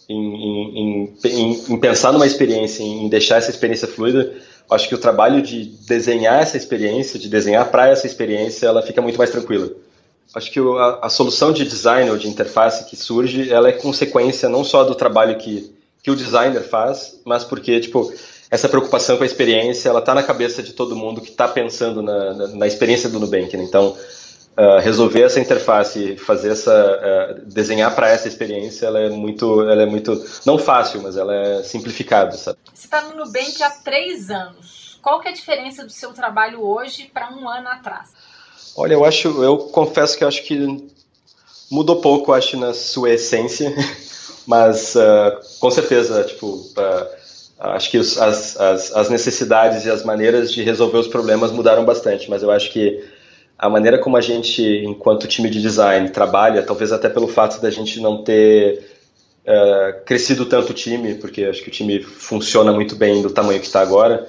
[0.07, 4.35] em, em, em, em, pensar numa experiência, em deixar essa experiência fluida,
[4.69, 9.01] acho que o trabalho de desenhar essa experiência, de desenhar para essa experiência, ela fica
[9.01, 9.69] muito mais tranquila.
[10.33, 14.49] Acho que a, a solução de design ou de interface que surge, ela é consequência
[14.49, 15.73] não só do trabalho que
[16.05, 18.13] que o designer faz, mas porque, tipo,
[18.51, 22.03] essa preocupação com a experiência, ela tá na cabeça de todo mundo que está pensando
[22.03, 23.63] na, na, na, experiência do Nubank, né?
[23.63, 23.97] Então,
[24.57, 29.83] uh, resolver essa interface, fazer essa, uh, desenhar para essa experiência, ela é muito, ela
[29.83, 32.57] é muito, não fácil, mas ela é simplificada, sabe?
[32.73, 34.99] Você está no Nubank há três anos.
[35.01, 38.09] Qual que é a diferença do seu trabalho hoje para um ano atrás?
[38.75, 40.89] Olha, eu acho, eu confesso que eu acho que
[41.71, 43.73] mudou pouco, acho, na sua essência.
[44.45, 47.07] Mas, uh, com certeza, tipo, uh,
[47.59, 51.83] acho que os, as, as, as, necessidades e as maneiras de resolver os problemas mudaram
[51.83, 53.03] bastante, mas eu acho que
[53.57, 57.69] a maneira como a gente, enquanto time de design, trabalha, talvez até pelo fato da
[57.69, 58.85] gente não ter
[59.45, 63.59] uh, crescido tanto o time, porque acho que o time funciona muito bem do tamanho
[63.59, 64.27] que está agora,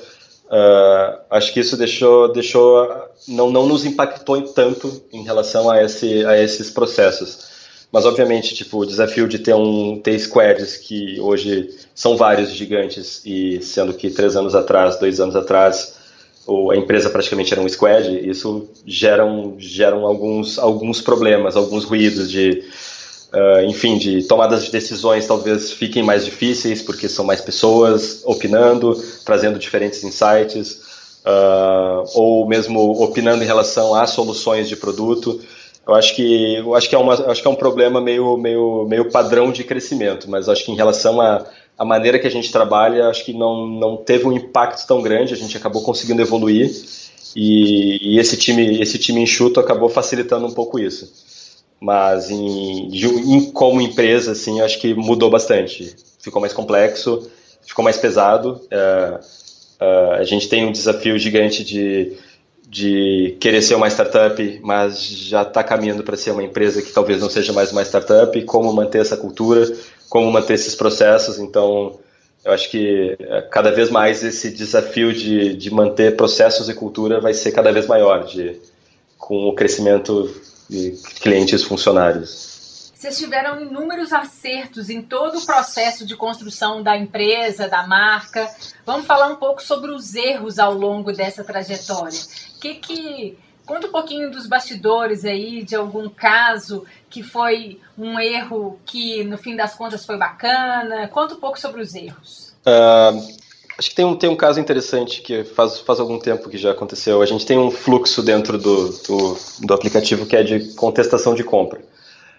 [1.30, 2.88] acho que isso deixou, deixou
[3.26, 7.56] não, não nos impactou tanto em relação a, esse, a esses processos.
[7.90, 13.22] Mas obviamente, tipo, o desafio de ter um ter squads que hoje são vários gigantes
[13.24, 15.94] e sendo que três anos atrás, dois anos atrás,
[16.46, 22.30] ou a empresa praticamente era um squad, isso geram geram alguns alguns problemas, alguns ruídos
[22.30, 22.62] de
[23.32, 28.94] uh, enfim, de tomadas de decisões talvez fiquem mais difíceis, porque são mais pessoas opinando,
[29.24, 30.80] trazendo diferentes insights,
[31.24, 35.40] uh, ou mesmo opinando em relação a soluções de produto.
[35.86, 38.86] Eu acho que, eu acho que, é, uma, acho que é um problema meio, meio,
[38.88, 41.46] meio padrão de crescimento, mas acho que em relação a
[41.78, 45.34] a maneira que a gente trabalha, acho que não, não teve um impacto tão grande,
[45.34, 46.70] a gente acabou conseguindo evoluir
[47.34, 51.12] e, e esse time esse time enxuto acabou facilitando um pouco isso.
[51.78, 55.94] Mas em, em, como empresa, assim, acho que mudou bastante.
[56.18, 57.30] Ficou mais complexo,
[57.66, 58.60] ficou mais pesado.
[58.72, 59.20] Uh,
[59.84, 62.16] uh, a gente tem um desafio gigante de,
[62.68, 67.20] de querer ser uma startup, mas já está caminhando para ser uma empresa que talvez
[67.20, 68.42] não seja mais uma startup.
[68.42, 69.72] Como manter essa cultura,
[70.08, 71.38] como manter esses processos.
[71.38, 71.98] Então,
[72.44, 77.20] eu acho que é, cada vez mais esse desafio de, de manter processos e cultura
[77.20, 78.56] vai ser cada vez maior, de,
[79.16, 80.30] com o crescimento
[80.68, 82.45] de clientes funcionários.
[82.96, 88.50] Vocês tiveram inúmeros acertos em todo o processo de construção da empresa, da marca.
[88.86, 92.18] Vamos falar um pouco sobre os erros ao longo dessa trajetória.
[92.58, 98.78] Que, que Conta um pouquinho dos bastidores aí, de algum caso que foi um erro
[98.86, 101.08] que no fim das contas foi bacana.
[101.08, 102.54] Conta um pouco sobre os erros.
[102.64, 103.18] Uh,
[103.76, 106.70] acho que tem um, tem um caso interessante que faz, faz algum tempo que já
[106.70, 107.20] aconteceu.
[107.20, 111.42] A gente tem um fluxo dentro do, do, do aplicativo que é de contestação de
[111.42, 111.80] compra.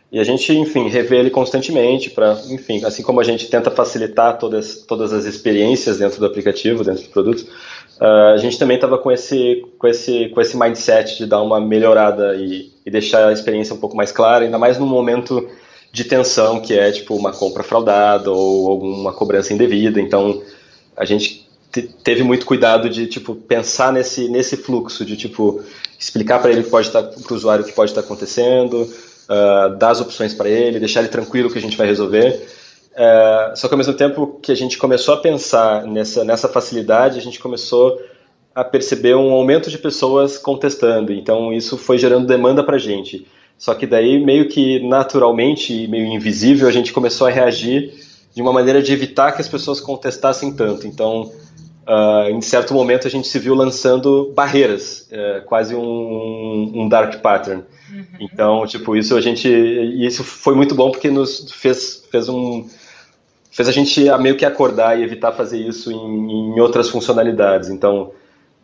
[0.09, 4.37] E a gente, enfim, revê ele constantemente para, enfim, assim como a gente tenta facilitar
[4.37, 7.41] todas, todas as experiências dentro do aplicativo, dentro do produto,
[7.99, 11.59] uh, a gente também estava com esse, com, esse, com esse mindset de dar uma
[11.59, 15.45] melhorada e, e deixar a experiência um pouco mais clara, ainda mais num momento
[15.91, 19.99] de tensão, que é tipo uma compra fraudada ou alguma cobrança indevida.
[19.99, 20.41] Então,
[20.95, 21.45] a gente
[22.03, 25.61] teve muito cuidado de tipo pensar nesse nesse fluxo de tipo
[25.99, 28.05] explicar para ele que pode estar tá, para o usuário o que pode estar tá
[28.05, 28.87] acontecendo
[29.29, 32.45] uh, dar as opções para ele, deixar ele tranquilo que a gente vai resolver.
[32.93, 37.19] Uh, só que ao mesmo tempo que a gente começou a pensar nessa, nessa facilidade,
[37.19, 38.01] a gente começou
[38.55, 41.13] a perceber um aumento de pessoas contestando.
[41.13, 43.27] Então isso foi gerando demanda para a gente.
[43.57, 47.93] Só que daí, meio que naturalmente, meio invisível, a gente começou a reagir
[48.33, 50.85] de uma maneira de evitar que as pessoas contestassem tanto.
[50.85, 51.31] Então,
[51.87, 57.19] uh, em certo momento, a gente se viu lançando barreiras, uh, quase um, um dark
[57.19, 57.63] pattern.
[57.91, 58.05] Uhum.
[58.19, 59.47] Então, tipo, isso a gente.
[59.47, 62.67] E isso foi muito bom porque nos fez, fez um.
[63.51, 67.69] fez a gente a meio que acordar e evitar fazer isso em, em outras funcionalidades.
[67.69, 68.11] Então,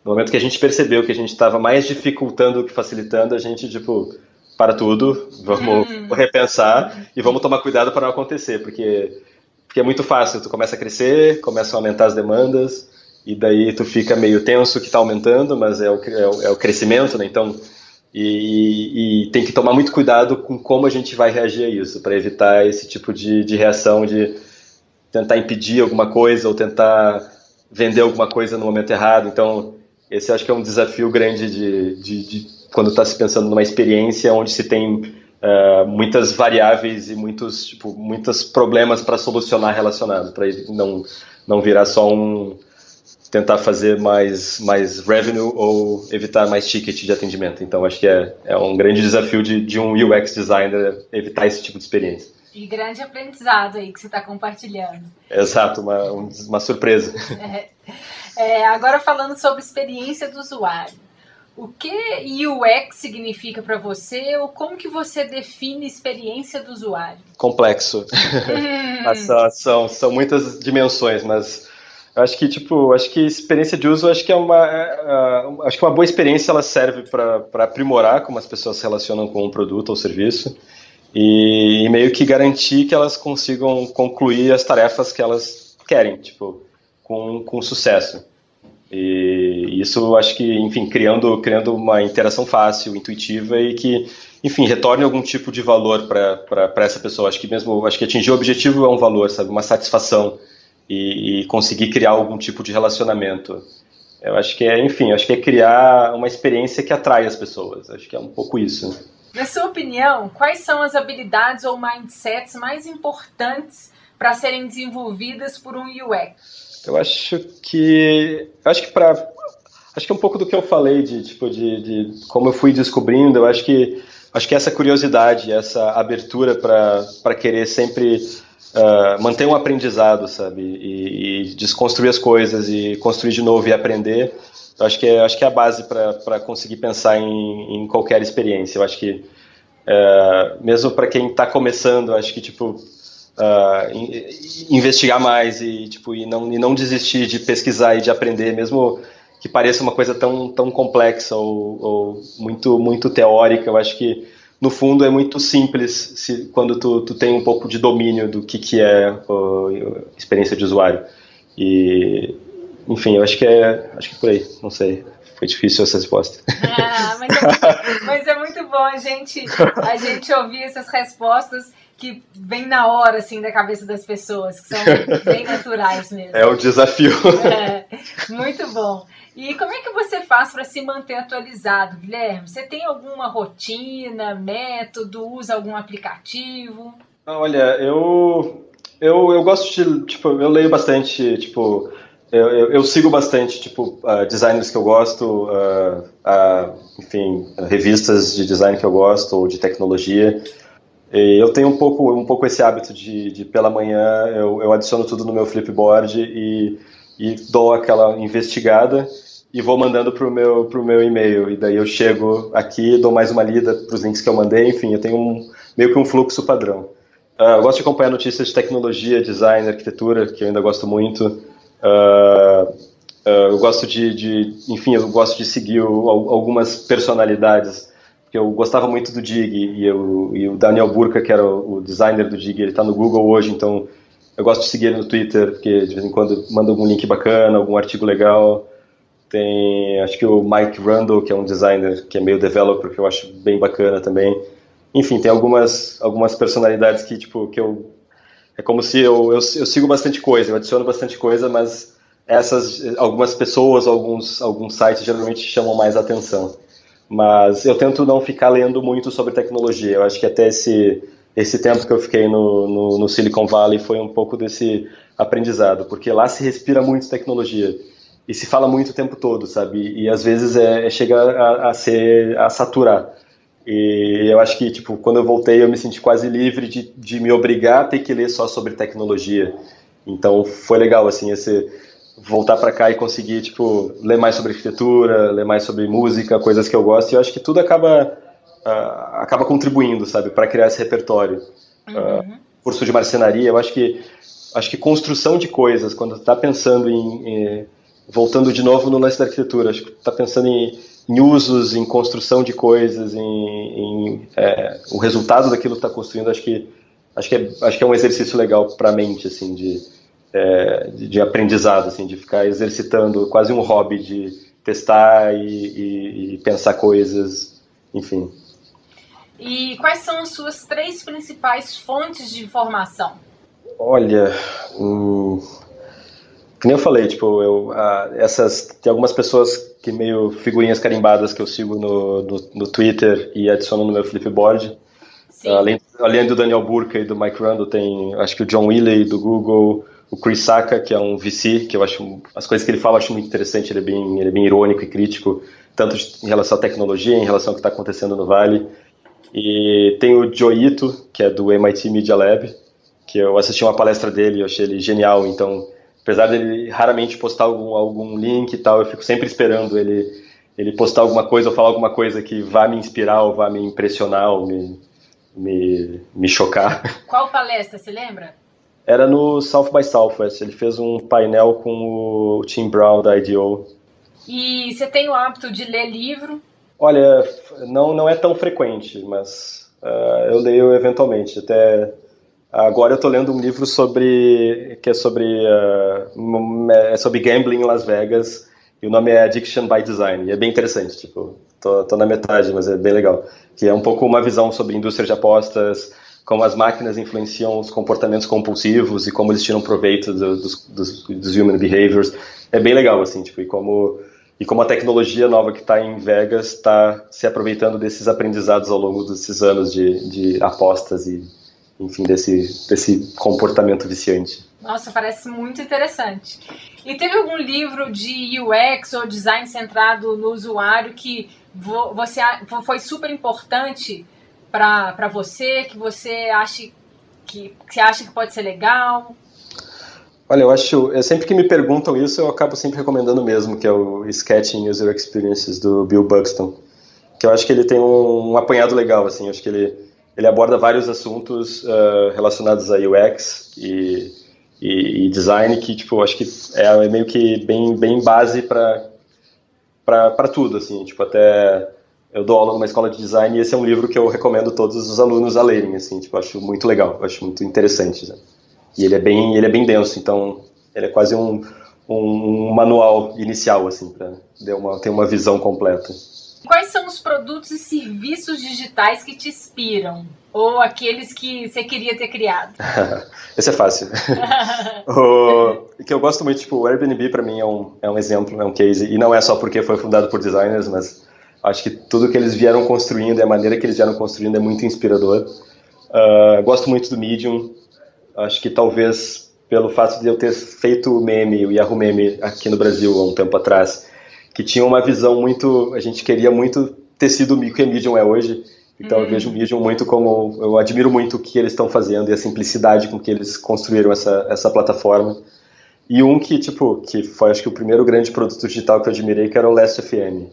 [0.04, 3.34] no momento que a gente percebeu que a gente estava mais dificultando do que facilitando,
[3.34, 4.14] a gente, tipo,
[4.58, 6.08] para tudo, vamos uhum.
[6.14, 9.22] repensar e vamos tomar cuidado para não acontecer, porque,
[9.68, 12.90] porque é muito fácil, tu começa a crescer, começam a aumentar as demandas,
[13.26, 16.50] e daí tu fica meio tenso que está aumentando, mas é o, é o, é
[16.50, 17.26] o crescimento, né?
[17.26, 17.56] Então,
[18.14, 22.00] e, e, tem que tomar muito cuidado com como a gente vai reagir a isso,
[22.02, 24.36] para evitar esse tipo de, de, reação de
[25.12, 27.22] tentar impedir alguma coisa ou tentar
[27.72, 29.28] vender alguma coisa no momento errado.
[29.28, 29.76] Então,
[30.12, 33.64] esse acho que é um desafio grande de, de, de quando está se pensando numa
[33.64, 40.32] experiência onde se tem uh, muitas variáveis e muitos, tipo, muitos problemas para solucionar relacionados,
[40.32, 41.04] para não,
[41.48, 42.60] não virar só um
[43.34, 47.64] tentar fazer mais, mais revenue ou evitar mais ticket de atendimento.
[47.64, 51.64] Então, acho que é, é um grande desafio de, de um UX designer evitar esse
[51.64, 52.32] tipo de experiência.
[52.54, 55.02] E grande aprendizado aí que você está compartilhando.
[55.32, 57.12] Exato, uma, uma surpresa.
[57.42, 57.70] É.
[58.36, 60.96] É, agora falando sobre experiência do usuário.
[61.56, 67.20] O que UX significa para você ou como que você define experiência do usuário?
[67.38, 68.08] Complexo.
[69.06, 69.16] Hum.
[69.16, 71.70] são, são, são muitas dimensões, mas
[72.16, 75.78] eu acho que, tipo, acho que experiência de uso, acho que é uma, uh, acho
[75.78, 79.50] que uma boa experiência ela serve para aprimorar como as pessoas se relacionam com um
[79.50, 80.56] produto ou serviço
[81.14, 86.62] e, e, meio que garantir que elas consigam concluir as tarefas que elas querem, tipo,
[87.04, 88.24] com, com sucesso.
[88.92, 94.08] E isso, acho que, enfim, criando, criando uma interação fácil, intuitiva e que,
[94.44, 97.28] enfim, retorne algum tipo de valor para essa pessoa.
[97.28, 100.38] Acho que mesmo, acho que atingir o objetivo é um valor, sabe, uma satisfação
[100.90, 103.64] e, e, conseguir criar algum tipo de relacionamento.
[104.22, 107.90] Eu acho que é, enfim, acho que é criar uma experiência que atrai as pessoas.
[107.90, 109.12] Acho que é um pouco isso.
[109.34, 115.76] Na sua opinião, quais são as habilidades ou mindsets mais importantes para serem desenvolvidas por
[115.76, 116.84] um UX?
[116.86, 119.12] Eu acho que, acho que para,
[119.96, 122.54] acho que é um pouco do que eu falei de tipo de, de como eu
[122.54, 123.40] fui descobrindo.
[123.40, 124.04] Eu acho que,
[124.34, 128.20] acho que essa curiosidade, essa abertura para querer sempre
[128.74, 130.62] uh, manter um aprendizado, sabe?
[130.62, 134.34] E, e, desconstruir as coisas e construir de novo e aprender.
[134.80, 138.22] Eu acho que é, acho que é a base para conseguir pensar em, em, qualquer
[138.22, 138.80] experiência.
[138.80, 139.24] Eu acho que
[139.86, 142.72] é, mesmo para quem está começando, acho que tipo
[143.38, 148.54] uh, investigar mais e tipo e não e não desistir de pesquisar e de aprender,
[148.54, 149.00] mesmo
[149.40, 153.70] que pareça uma coisa tão tão complexa ou, ou muito muito teórica.
[153.70, 154.28] Eu acho que
[154.64, 158.42] no fundo é muito simples se, quando tu, tu tem um pouco de domínio do
[158.42, 161.04] que que é uh, experiência de usuário
[161.58, 162.34] e
[162.88, 165.06] enfim, eu acho que é acho que é por aí, não sei.
[165.38, 166.42] Foi difícil essa resposta.
[166.78, 169.44] Ah, mas, é mas é muito bom a gente,
[169.76, 174.68] a gente ouvir essas respostas que vêm na hora, assim, da cabeça das pessoas, que
[174.70, 174.80] são
[175.26, 176.36] bem naturais mesmo.
[176.36, 177.12] É o desafio.
[177.46, 177.86] É,
[178.30, 179.06] muito bom.
[179.36, 182.48] E como é que você faz para se manter atualizado, Guilherme?
[182.48, 186.94] Você tem alguma rotina, método, usa algum aplicativo?
[187.26, 188.68] Olha, eu,
[189.02, 191.92] eu, eu gosto de, tipo, eu leio bastante, tipo,
[192.32, 198.36] eu, eu, eu, sigo bastante, tipo, uh, designers que eu gosto, uh, uh, enfim, revistas
[198.36, 200.44] de design que eu gosto, ou de tecnologia.
[201.14, 205.06] Eu tenho um pouco, um pouco esse hábito de, de pela manhã, eu, eu adiciono
[205.06, 206.80] tudo no meu Flipboard e,
[207.20, 209.08] e dou aquela investigada
[209.54, 211.52] e vou mandando para o meu, meu e-mail.
[211.52, 214.70] E daí eu chego aqui, dou mais uma lida para os links que eu mandei,
[214.70, 215.48] enfim, eu tenho um,
[215.78, 216.90] meio que um fluxo padrão.
[217.40, 221.28] eu gosto de acompanhar notícias de tecnologia, design, arquitetura, que eu ainda gosto muito.
[221.84, 222.72] Uh,
[223.28, 227.93] uh, eu gosto de, de, enfim, eu gosto de seguir o, algumas personalidades,
[228.34, 231.76] porque eu gostava muito do Dig e, eu, e o Daniel Burka, que era o,
[231.76, 233.88] o designer do Dig, ele está no Google hoje, então
[234.36, 237.06] eu gosto de seguir ele no Twitter, porque de vez em quando manda algum link
[237.06, 238.68] bacana, algum artigo legal.
[239.30, 242.98] Tem, acho que o Mike Randall, que é um designer que é meio developer, que
[242.98, 244.36] eu acho bem bacana também.
[244.96, 247.92] Enfim, tem algumas, algumas personalidades que, tipo, que eu
[248.58, 252.98] é como se eu, eu, eu, sigo bastante coisa, eu adiciono bastante coisa, mas essas
[252.98, 256.56] algumas pessoas, alguns, alguns sites geralmente chamam mais atenção.
[257.10, 259.96] Mas eu tento não ficar lendo muito sobre tecnologia.
[259.96, 261.04] Eu acho que até esse,
[261.36, 264.88] esse tempo que eu fiquei no, no, no Silicon Valley foi um pouco desse
[265.18, 267.76] aprendizado, porque lá se respira muito tecnologia
[268.28, 269.94] e se fala muito o tempo todo, sabe?
[270.00, 273.14] E às vezes é, é chega a, a, ser a saturar.
[273.66, 277.20] E eu acho que, tipo, quando eu voltei, eu me senti quase livre de, de
[277.20, 279.54] me obrigar a ter que ler só sobre tecnologia.
[280.06, 281.70] Então, foi legal, assim, esse
[282.18, 286.68] voltar para cá e conseguir, tipo, ler mais sobre arquitetura, ler mais sobre música, coisas
[286.68, 287.12] que eu gosto.
[287.12, 288.18] E eu acho que tudo acaba,
[288.66, 291.42] uh, acaba contribuindo, sabe, para criar esse repertório.
[291.88, 292.20] Uhum.
[292.20, 292.34] Uh,
[292.64, 294.02] curso de marcenaria, eu acho que
[294.56, 297.66] acho que construção de coisas, quando está pensando em, em,
[298.08, 301.86] voltando de novo no lance da arquitetura, acho que está pensando em em usos, em
[301.86, 306.70] construção de coisas, em, em é, o resultado daquilo que está construindo, acho que
[307.16, 309.82] acho que é, acho que é um exercício legal para a mente, assim, de,
[310.34, 314.32] é, de, aprendizado, assim, de ficar exercitando, quase um hobby de
[314.64, 317.62] testar e, e, e, pensar coisas,
[317.94, 318.32] enfim.
[319.40, 323.14] E quais são as suas três principais fontes de informação?
[323.78, 324.34] Olha,
[324.76, 325.42] hum,
[326.64, 331.42] nem eu falei, tipo, eu, ah, essas, tem algumas pessoas que meio figurinhas carimbadas que
[331.42, 334.78] eu sigo no, no, no Twitter e adiciono no meu Flipboard.
[335.46, 339.04] Além, além do Daniel Burka e do Mike Randall, tem acho que o John Willey
[339.04, 342.72] do Google, o Chris Sacca, que é um VC, que eu acho as coisas que
[342.72, 345.42] ele fala eu acho muito interessante, ele é bem, ele é bem irônico e crítico,
[345.76, 348.68] tanto em relação à tecnologia, em relação ao que está acontecendo no Vale.
[349.34, 352.54] E tem o Joe Ito, que é do MIT Media Lab,
[353.08, 355.68] que eu assisti uma palestra dele, eu achei ele genial, então
[356.04, 360.06] apesar dele raramente postar algum, algum link e tal, eu fico sempre esperando ele,
[360.58, 363.64] ele postar alguma coisa ou falar alguma coisa que vá me inspirar ou vá me
[363.64, 364.80] impressionar ou me,
[365.36, 366.84] me, me chocar.
[367.08, 368.36] Qual palestra, você lembra?
[368.86, 373.66] Era no South by Southwest, ele fez um painel com o Tim Brown da IDEO.
[374.28, 376.42] E você tem o hábito de ler livro?
[376.78, 377.24] Olha,
[377.68, 381.40] não, não é tão frequente, mas uh, eu leio eventualmente.
[381.40, 381.94] Até
[382.54, 387.64] Agora eu estou lendo um livro sobre que é sobre uh, é sobre gambling em
[387.64, 388.48] Las Vegas
[388.80, 390.26] e o nome é Addiction by Design.
[390.26, 393.26] E é bem interessante, tipo, tô, tô na metade, mas é bem legal.
[393.56, 397.70] Que é um pouco uma visão sobre indústria de apostas, como as máquinas influenciam os
[397.70, 402.14] comportamentos compulsivos e como eles tiram proveito do, dos, dos, dos human behaviors.
[402.52, 404.00] É bem legal, assim, tipo, e como
[404.40, 408.78] e como a tecnologia nova que está em Vegas está se aproveitando desses aprendizados ao
[408.78, 411.24] longo desses anos de, de apostas e
[411.80, 414.46] enfim, desse, desse comportamento viciante.
[414.62, 416.40] Nossa, parece muito interessante.
[416.86, 422.22] E teve algum livro de UX ou design centrado no usuário que você
[422.66, 424.06] foi super importante
[424.54, 426.70] para você, que você acha
[427.26, 429.16] que, que acha que pode ser legal?
[430.30, 433.68] Olha, eu acho, eu, sempre que me perguntam isso, eu acabo sempre recomendando mesmo, que
[433.68, 436.64] é o Sketching User Experiences do Bill Buxton
[437.24, 439.74] que eu acho que ele tem um, um apanhado legal, assim, acho que ele,
[440.18, 444.12] ele aborda vários assuntos uh, relacionados a UX e,
[444.62, 448.90] e, e, design que, tipo, acho que é meio que bem, bem base para
[449.86, 451.70] para tudo, assim, tipo, até
[452.14, 454.52] eu dou aula numa escola de design e esse é um livro que eu recomendo
[454.52, 458.16] todos os alunos a lerem, assim, tipo, acho muito legal, acho muito interessante, né?
[458.78, 460.42] E ele é bem, ele é bem denso, então
[460.76, 461.44] ele é quase um,
[461.90, 464.14] um, manual inicial, assim, para
[464.82, 465.92] ter uma visão completa.
[466.46, 470.06] Quais são os produtos e serviços digitais que te inspiram?
[470.32, 472.54] Ou aqueles que você queria ter criado?
[473.38, 473.88] Esse é fácil.
[474.88, 478.40] o que eu gosto muito, tipo, o Airbnb para mim é um, é um exemplo,
[478.40, 481.04] é um case, e não é só porque foi fundado por designers, mas
[481.44, 484.40] acho que tudo que eles vieram construindo e a maneira que eles vieram construindo é
[484.40, 485.26] muito inspirador.
[485.90, 487.54] Uh, gosto muito do Medium,
[488.16, 492.50] acho que talvez pelo fato de eu ter feito o meme, o Yahoo Meme aqui
[492.50, 493.88] no Brasil há um tempo atrás,
[494.34, 497.96] que tinha uma visão muito, a gente queria muito ter sido o que o Medium
[497.96, 498.44] é hoje,
[498.80, 499.04] então uhum.
[499.04, 502.14] eu vejo o Medium muito como, eu admiro muito o que eles estão fazendo e
[502.14, 505.22] a simplicidade com que eles construíram essa, essa plataforma.
[505.88, 508.94] E um que, tipo, que foi acho que o primeiro grande produto digital que eu
[508.94, 510.32] admirei, que era o Last FM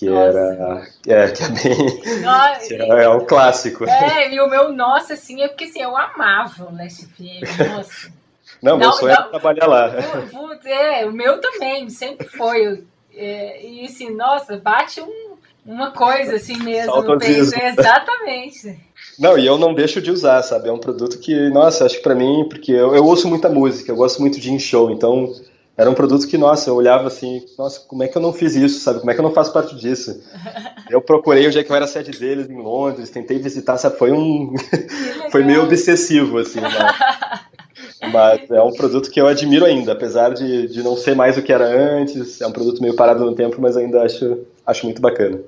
[0.00, 0.38] que nossa.
[0.38, 3.84] era é, que é bem nossa, que é, é um clássico.
[3.84, 8.20] É e o meu nossa assim é porque assim eu amava o Last FM nossa.
[8.62, 9.90] Não, meu sonho não, é trabalhar lá.
[10.30, 12.82] Putz, é o meu também sempre foi
[13.14, 15.36] é, e assim nossa bate um,
[15.66, 18.80] uma coisa assim mesmo no peito exatamente.
[19.18, 20.68] Não, e eu não deixo de usar, sabe?
[20.70, 23.92] É um produto que, nossa, acho que pra mim, porque eu, eu ouço muita música,
[23.92, 25.30] eu gosto muito de in-show, então
[25.76, 28.54] era um produto que, nossa, eu olhava assim, nossa, como é que eu não fiz
[28.54, 29.00] isso, sabe?
[29.00, 30.22] Como é que eu não faço parte disso?
[30.90, 33.96] Eu procurei onde é que eu era sede deles em Londres, tentei visitar, sabe?
[33.96, 34.52] Foi um.
[35.30, 38.10] foi meio obsessivo, assim, mas...
[38.12, 38.50] mas...
[38.50, 41.52] é um produto que eu admiro ainda, apesar de, de não ser mais o que
[41.52, 45.38] era antes, é um produto meio parado no tempo, mas ainda acho, acho muito bacana.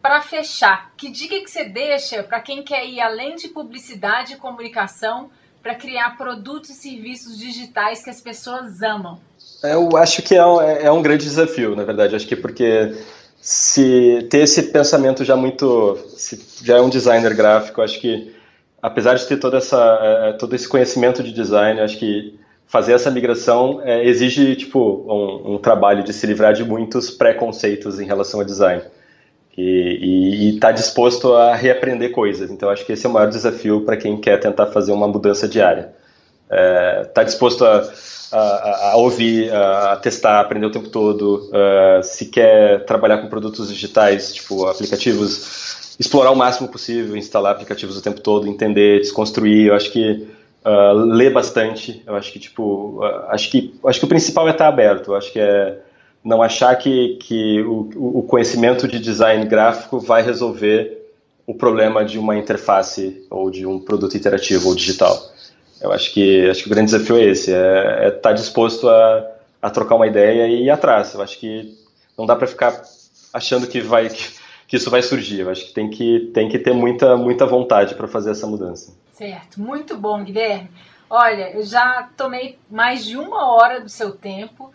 [0.00, 4.36] Para fechar, que dica que você deixa para quem quer ir além de publicidade e
[4.36, 5.28] comunicação
[5.62, 9.20] para criar produtos e serviços digitais que as pessoas amam?
[9.62, 12.14] Eu acho que é um, é, é um grande desafio, na verdade.
[12.14, 12.94] Acho que porque
[13.40, 15.98] se ter esse pensamento já muito,
[16.62, 18.34] já é um designer gráfico, acho que
[18.82, 22.92] apesar de ter toda essa, é, é, todo esse conhecimento de design, acho que fazer
[22.92, 28.06] essa migração é, exige tipo um, um, trabalho de se livrar de muitos preconceitos em
[28.06, 28.82] relação a design
[29.58, 32.50] e estar tá disposto a reaprender coisas.
[32.50, 35.48] Então acho que esse é o maior desafio para quem quer tentar fazer uma mudança
[35.48, 35.94] diária.
[36.50, 37.90] Estar tá disposto a
[38.32, 41.50] a, a, ouvir, a, testar, aprender o tempo todo.
[41.50, 47.96] Uh, se quer trabalhar com produtos digitais, tipo aplicativos, explorar o máximo possível, instalar aplicativos
[47.96, 49.68] o tempo todo, entender, desconstruir.
[49.68, 50.26] Eu acho que
[50.64, 52.02] uh, ler bastante.
[52.06, 55.12] Eu acho que tipo, uh, acho que acho que o principal é estar aberto.
[55.12, 55.78] Eu acho que é
[56.24, 61.06] não achar que, que o, o conhecimento de design gráfico vai resolver
[61.46, 65.16] o problema de uma interface ou de um produto interativo ou digital.
[65.80, 68.88] Eu acho que acho que o grande desafio é esse, é estar é tá disposto
[68.88, 71.14] a, a trocar uma ideia e ir atrás.
[71.14, 71.76] Eu acho que
[72.16, 72.82] não dá para ficar
[73.32, 74.28] achando que vai que,
[74.66, 75.40] que, isso vai surgir.
[75.40, 78.94] Eu acho que tem que tem que ter muita muita vontade para fazer essa mudança.
[79.12, 80.70] Certo, muito bom, Guilherme.
[81.08, 84.72] Olha, eu já tomei mais de uma hora do seu tempo.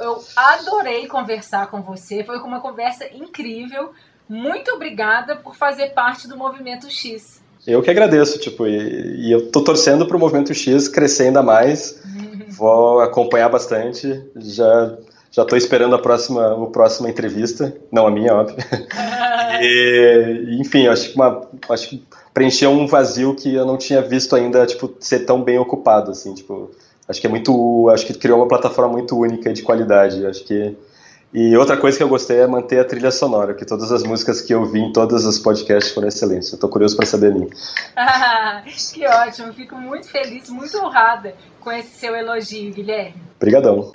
[0.00, 2.22] Eu adorei conversar com você.
[2.22, 3.92] Foi uma conversa incrível.
[4.28, 7.43] Muito obrigada por fazer parte do Movimento X.
[7.66, 11.42] Eu que agradeço, tipo, e, e eu tô torcendo para o Movimento X crescer ainda
[11.42, 12.00] mais.
[12.50, 14.22] Vou acompanhar bastante.
[14.36, 14.96] Já
[15.34, 18.56] já tô esperando a próxima, a próxima entrevista, não a minha, óbvio.
[19.60, 24.36] e, enfim, acho que uma, acho que preencheu um vazio que eu não tinha visto
[24.36, 26.70] ainda, tipo, ser tão bem ocupado, assim, tipo,
[27.08, 30.24] acho que é muito, acho que criou uma plataforma muito única e de qualidade.
[30.24, 30.76] Acho que
[31.34, 34.40] e outra coisa que eu gostei é manter a trilha sonora, que todas as músicas
[34.40, 36.52] que eu vi em todos os podcasts foram excelentes.
[36.52, 37.48] Eu tô curioso para saber a minha.
[38.94, 43.20] que ótimo, fico muito feliz, muito honrada com esse seu elogio, Guilherme.
[43.34, 43.90] Obrigadão.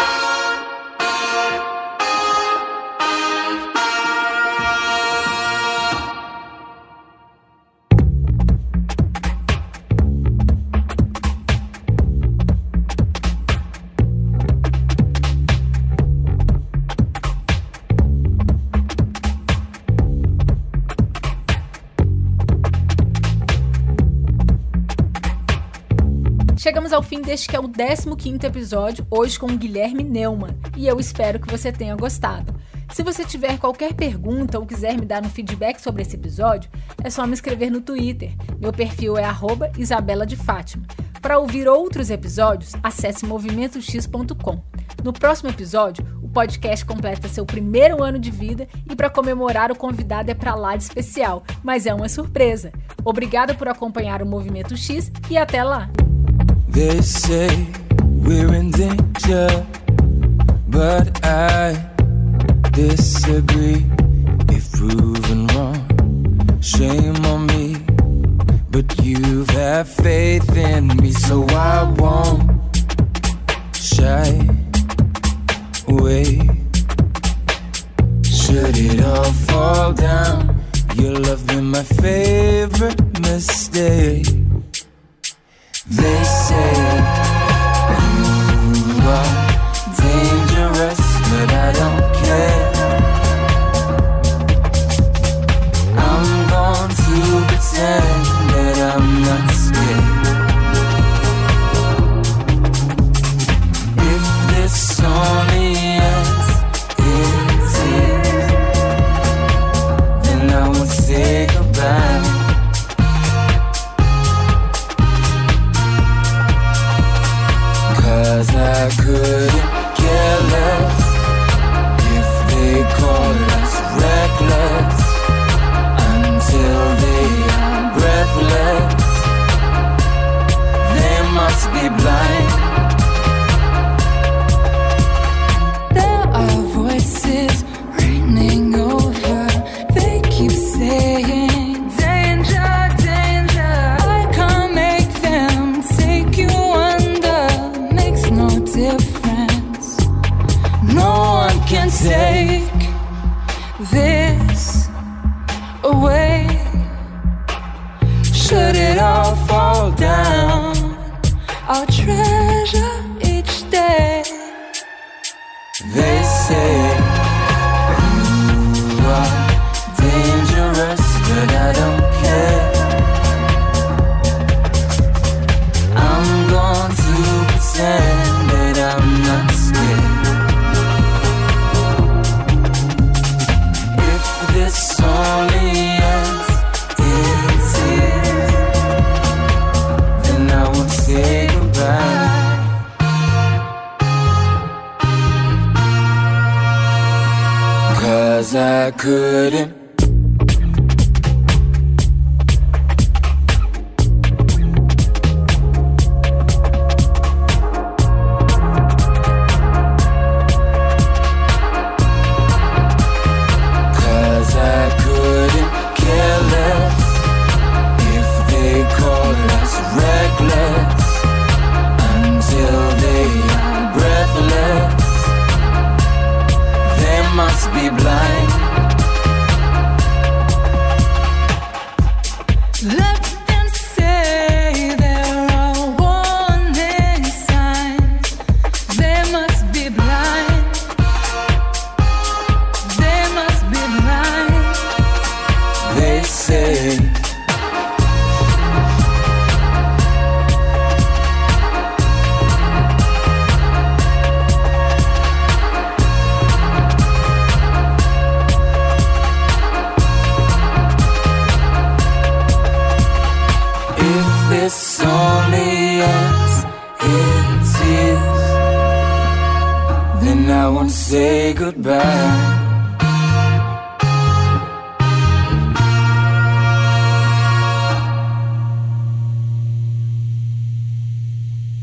[26.70, 30.88] Chegamos ao fim deste que é o 15º episódio, hoje com o Guilherme Neumann, e
[30.88, 32.54] eu espero que você tenha gostado.
[32.94, 36.70] Se você tiver qualquer pergunta ou quiser me dar um feedback sobre esse episódio,
[37.04, 38.36] é só me escrever no Twitter.
[38.62, 39.24] Meu perfil é
[39.80, 40.86] @IsabelaDeFatima.
[41.20, 44.62] Para ouvir outros episódios, acesse movimentox.com.
[45.04, 49.76] No próximo episódio, o podcast completa seu primeiro ano de vida e para comemorar o
[49.76, 52.72] convidado é para lá de especial, mas é uma surpresa.
[53.04, 55.90] Obrigada por acompanhar o Movimento X e até lá.
[56.80, 57.68] They say
[58.02, 59.50] we're in danger,
[60.70, 61.76] but I
[62.72, 63.84] disagree.
[64.48, 67.76] If proven wrong, shame on me.
[68.72, 72.50] But you've had faith in me, so I won't
[73.76, 74.30] shy
[75.90, 76.40] away.
[78.24, 80.64] Should it all fall down,
[80.96, 84.39] your love been my favorite mistake.
[85.92, 86.74] They say
[88.76, 89.30] you are
[89.98, 91.00] dangerous,
[91.32, 92.09] but I don't.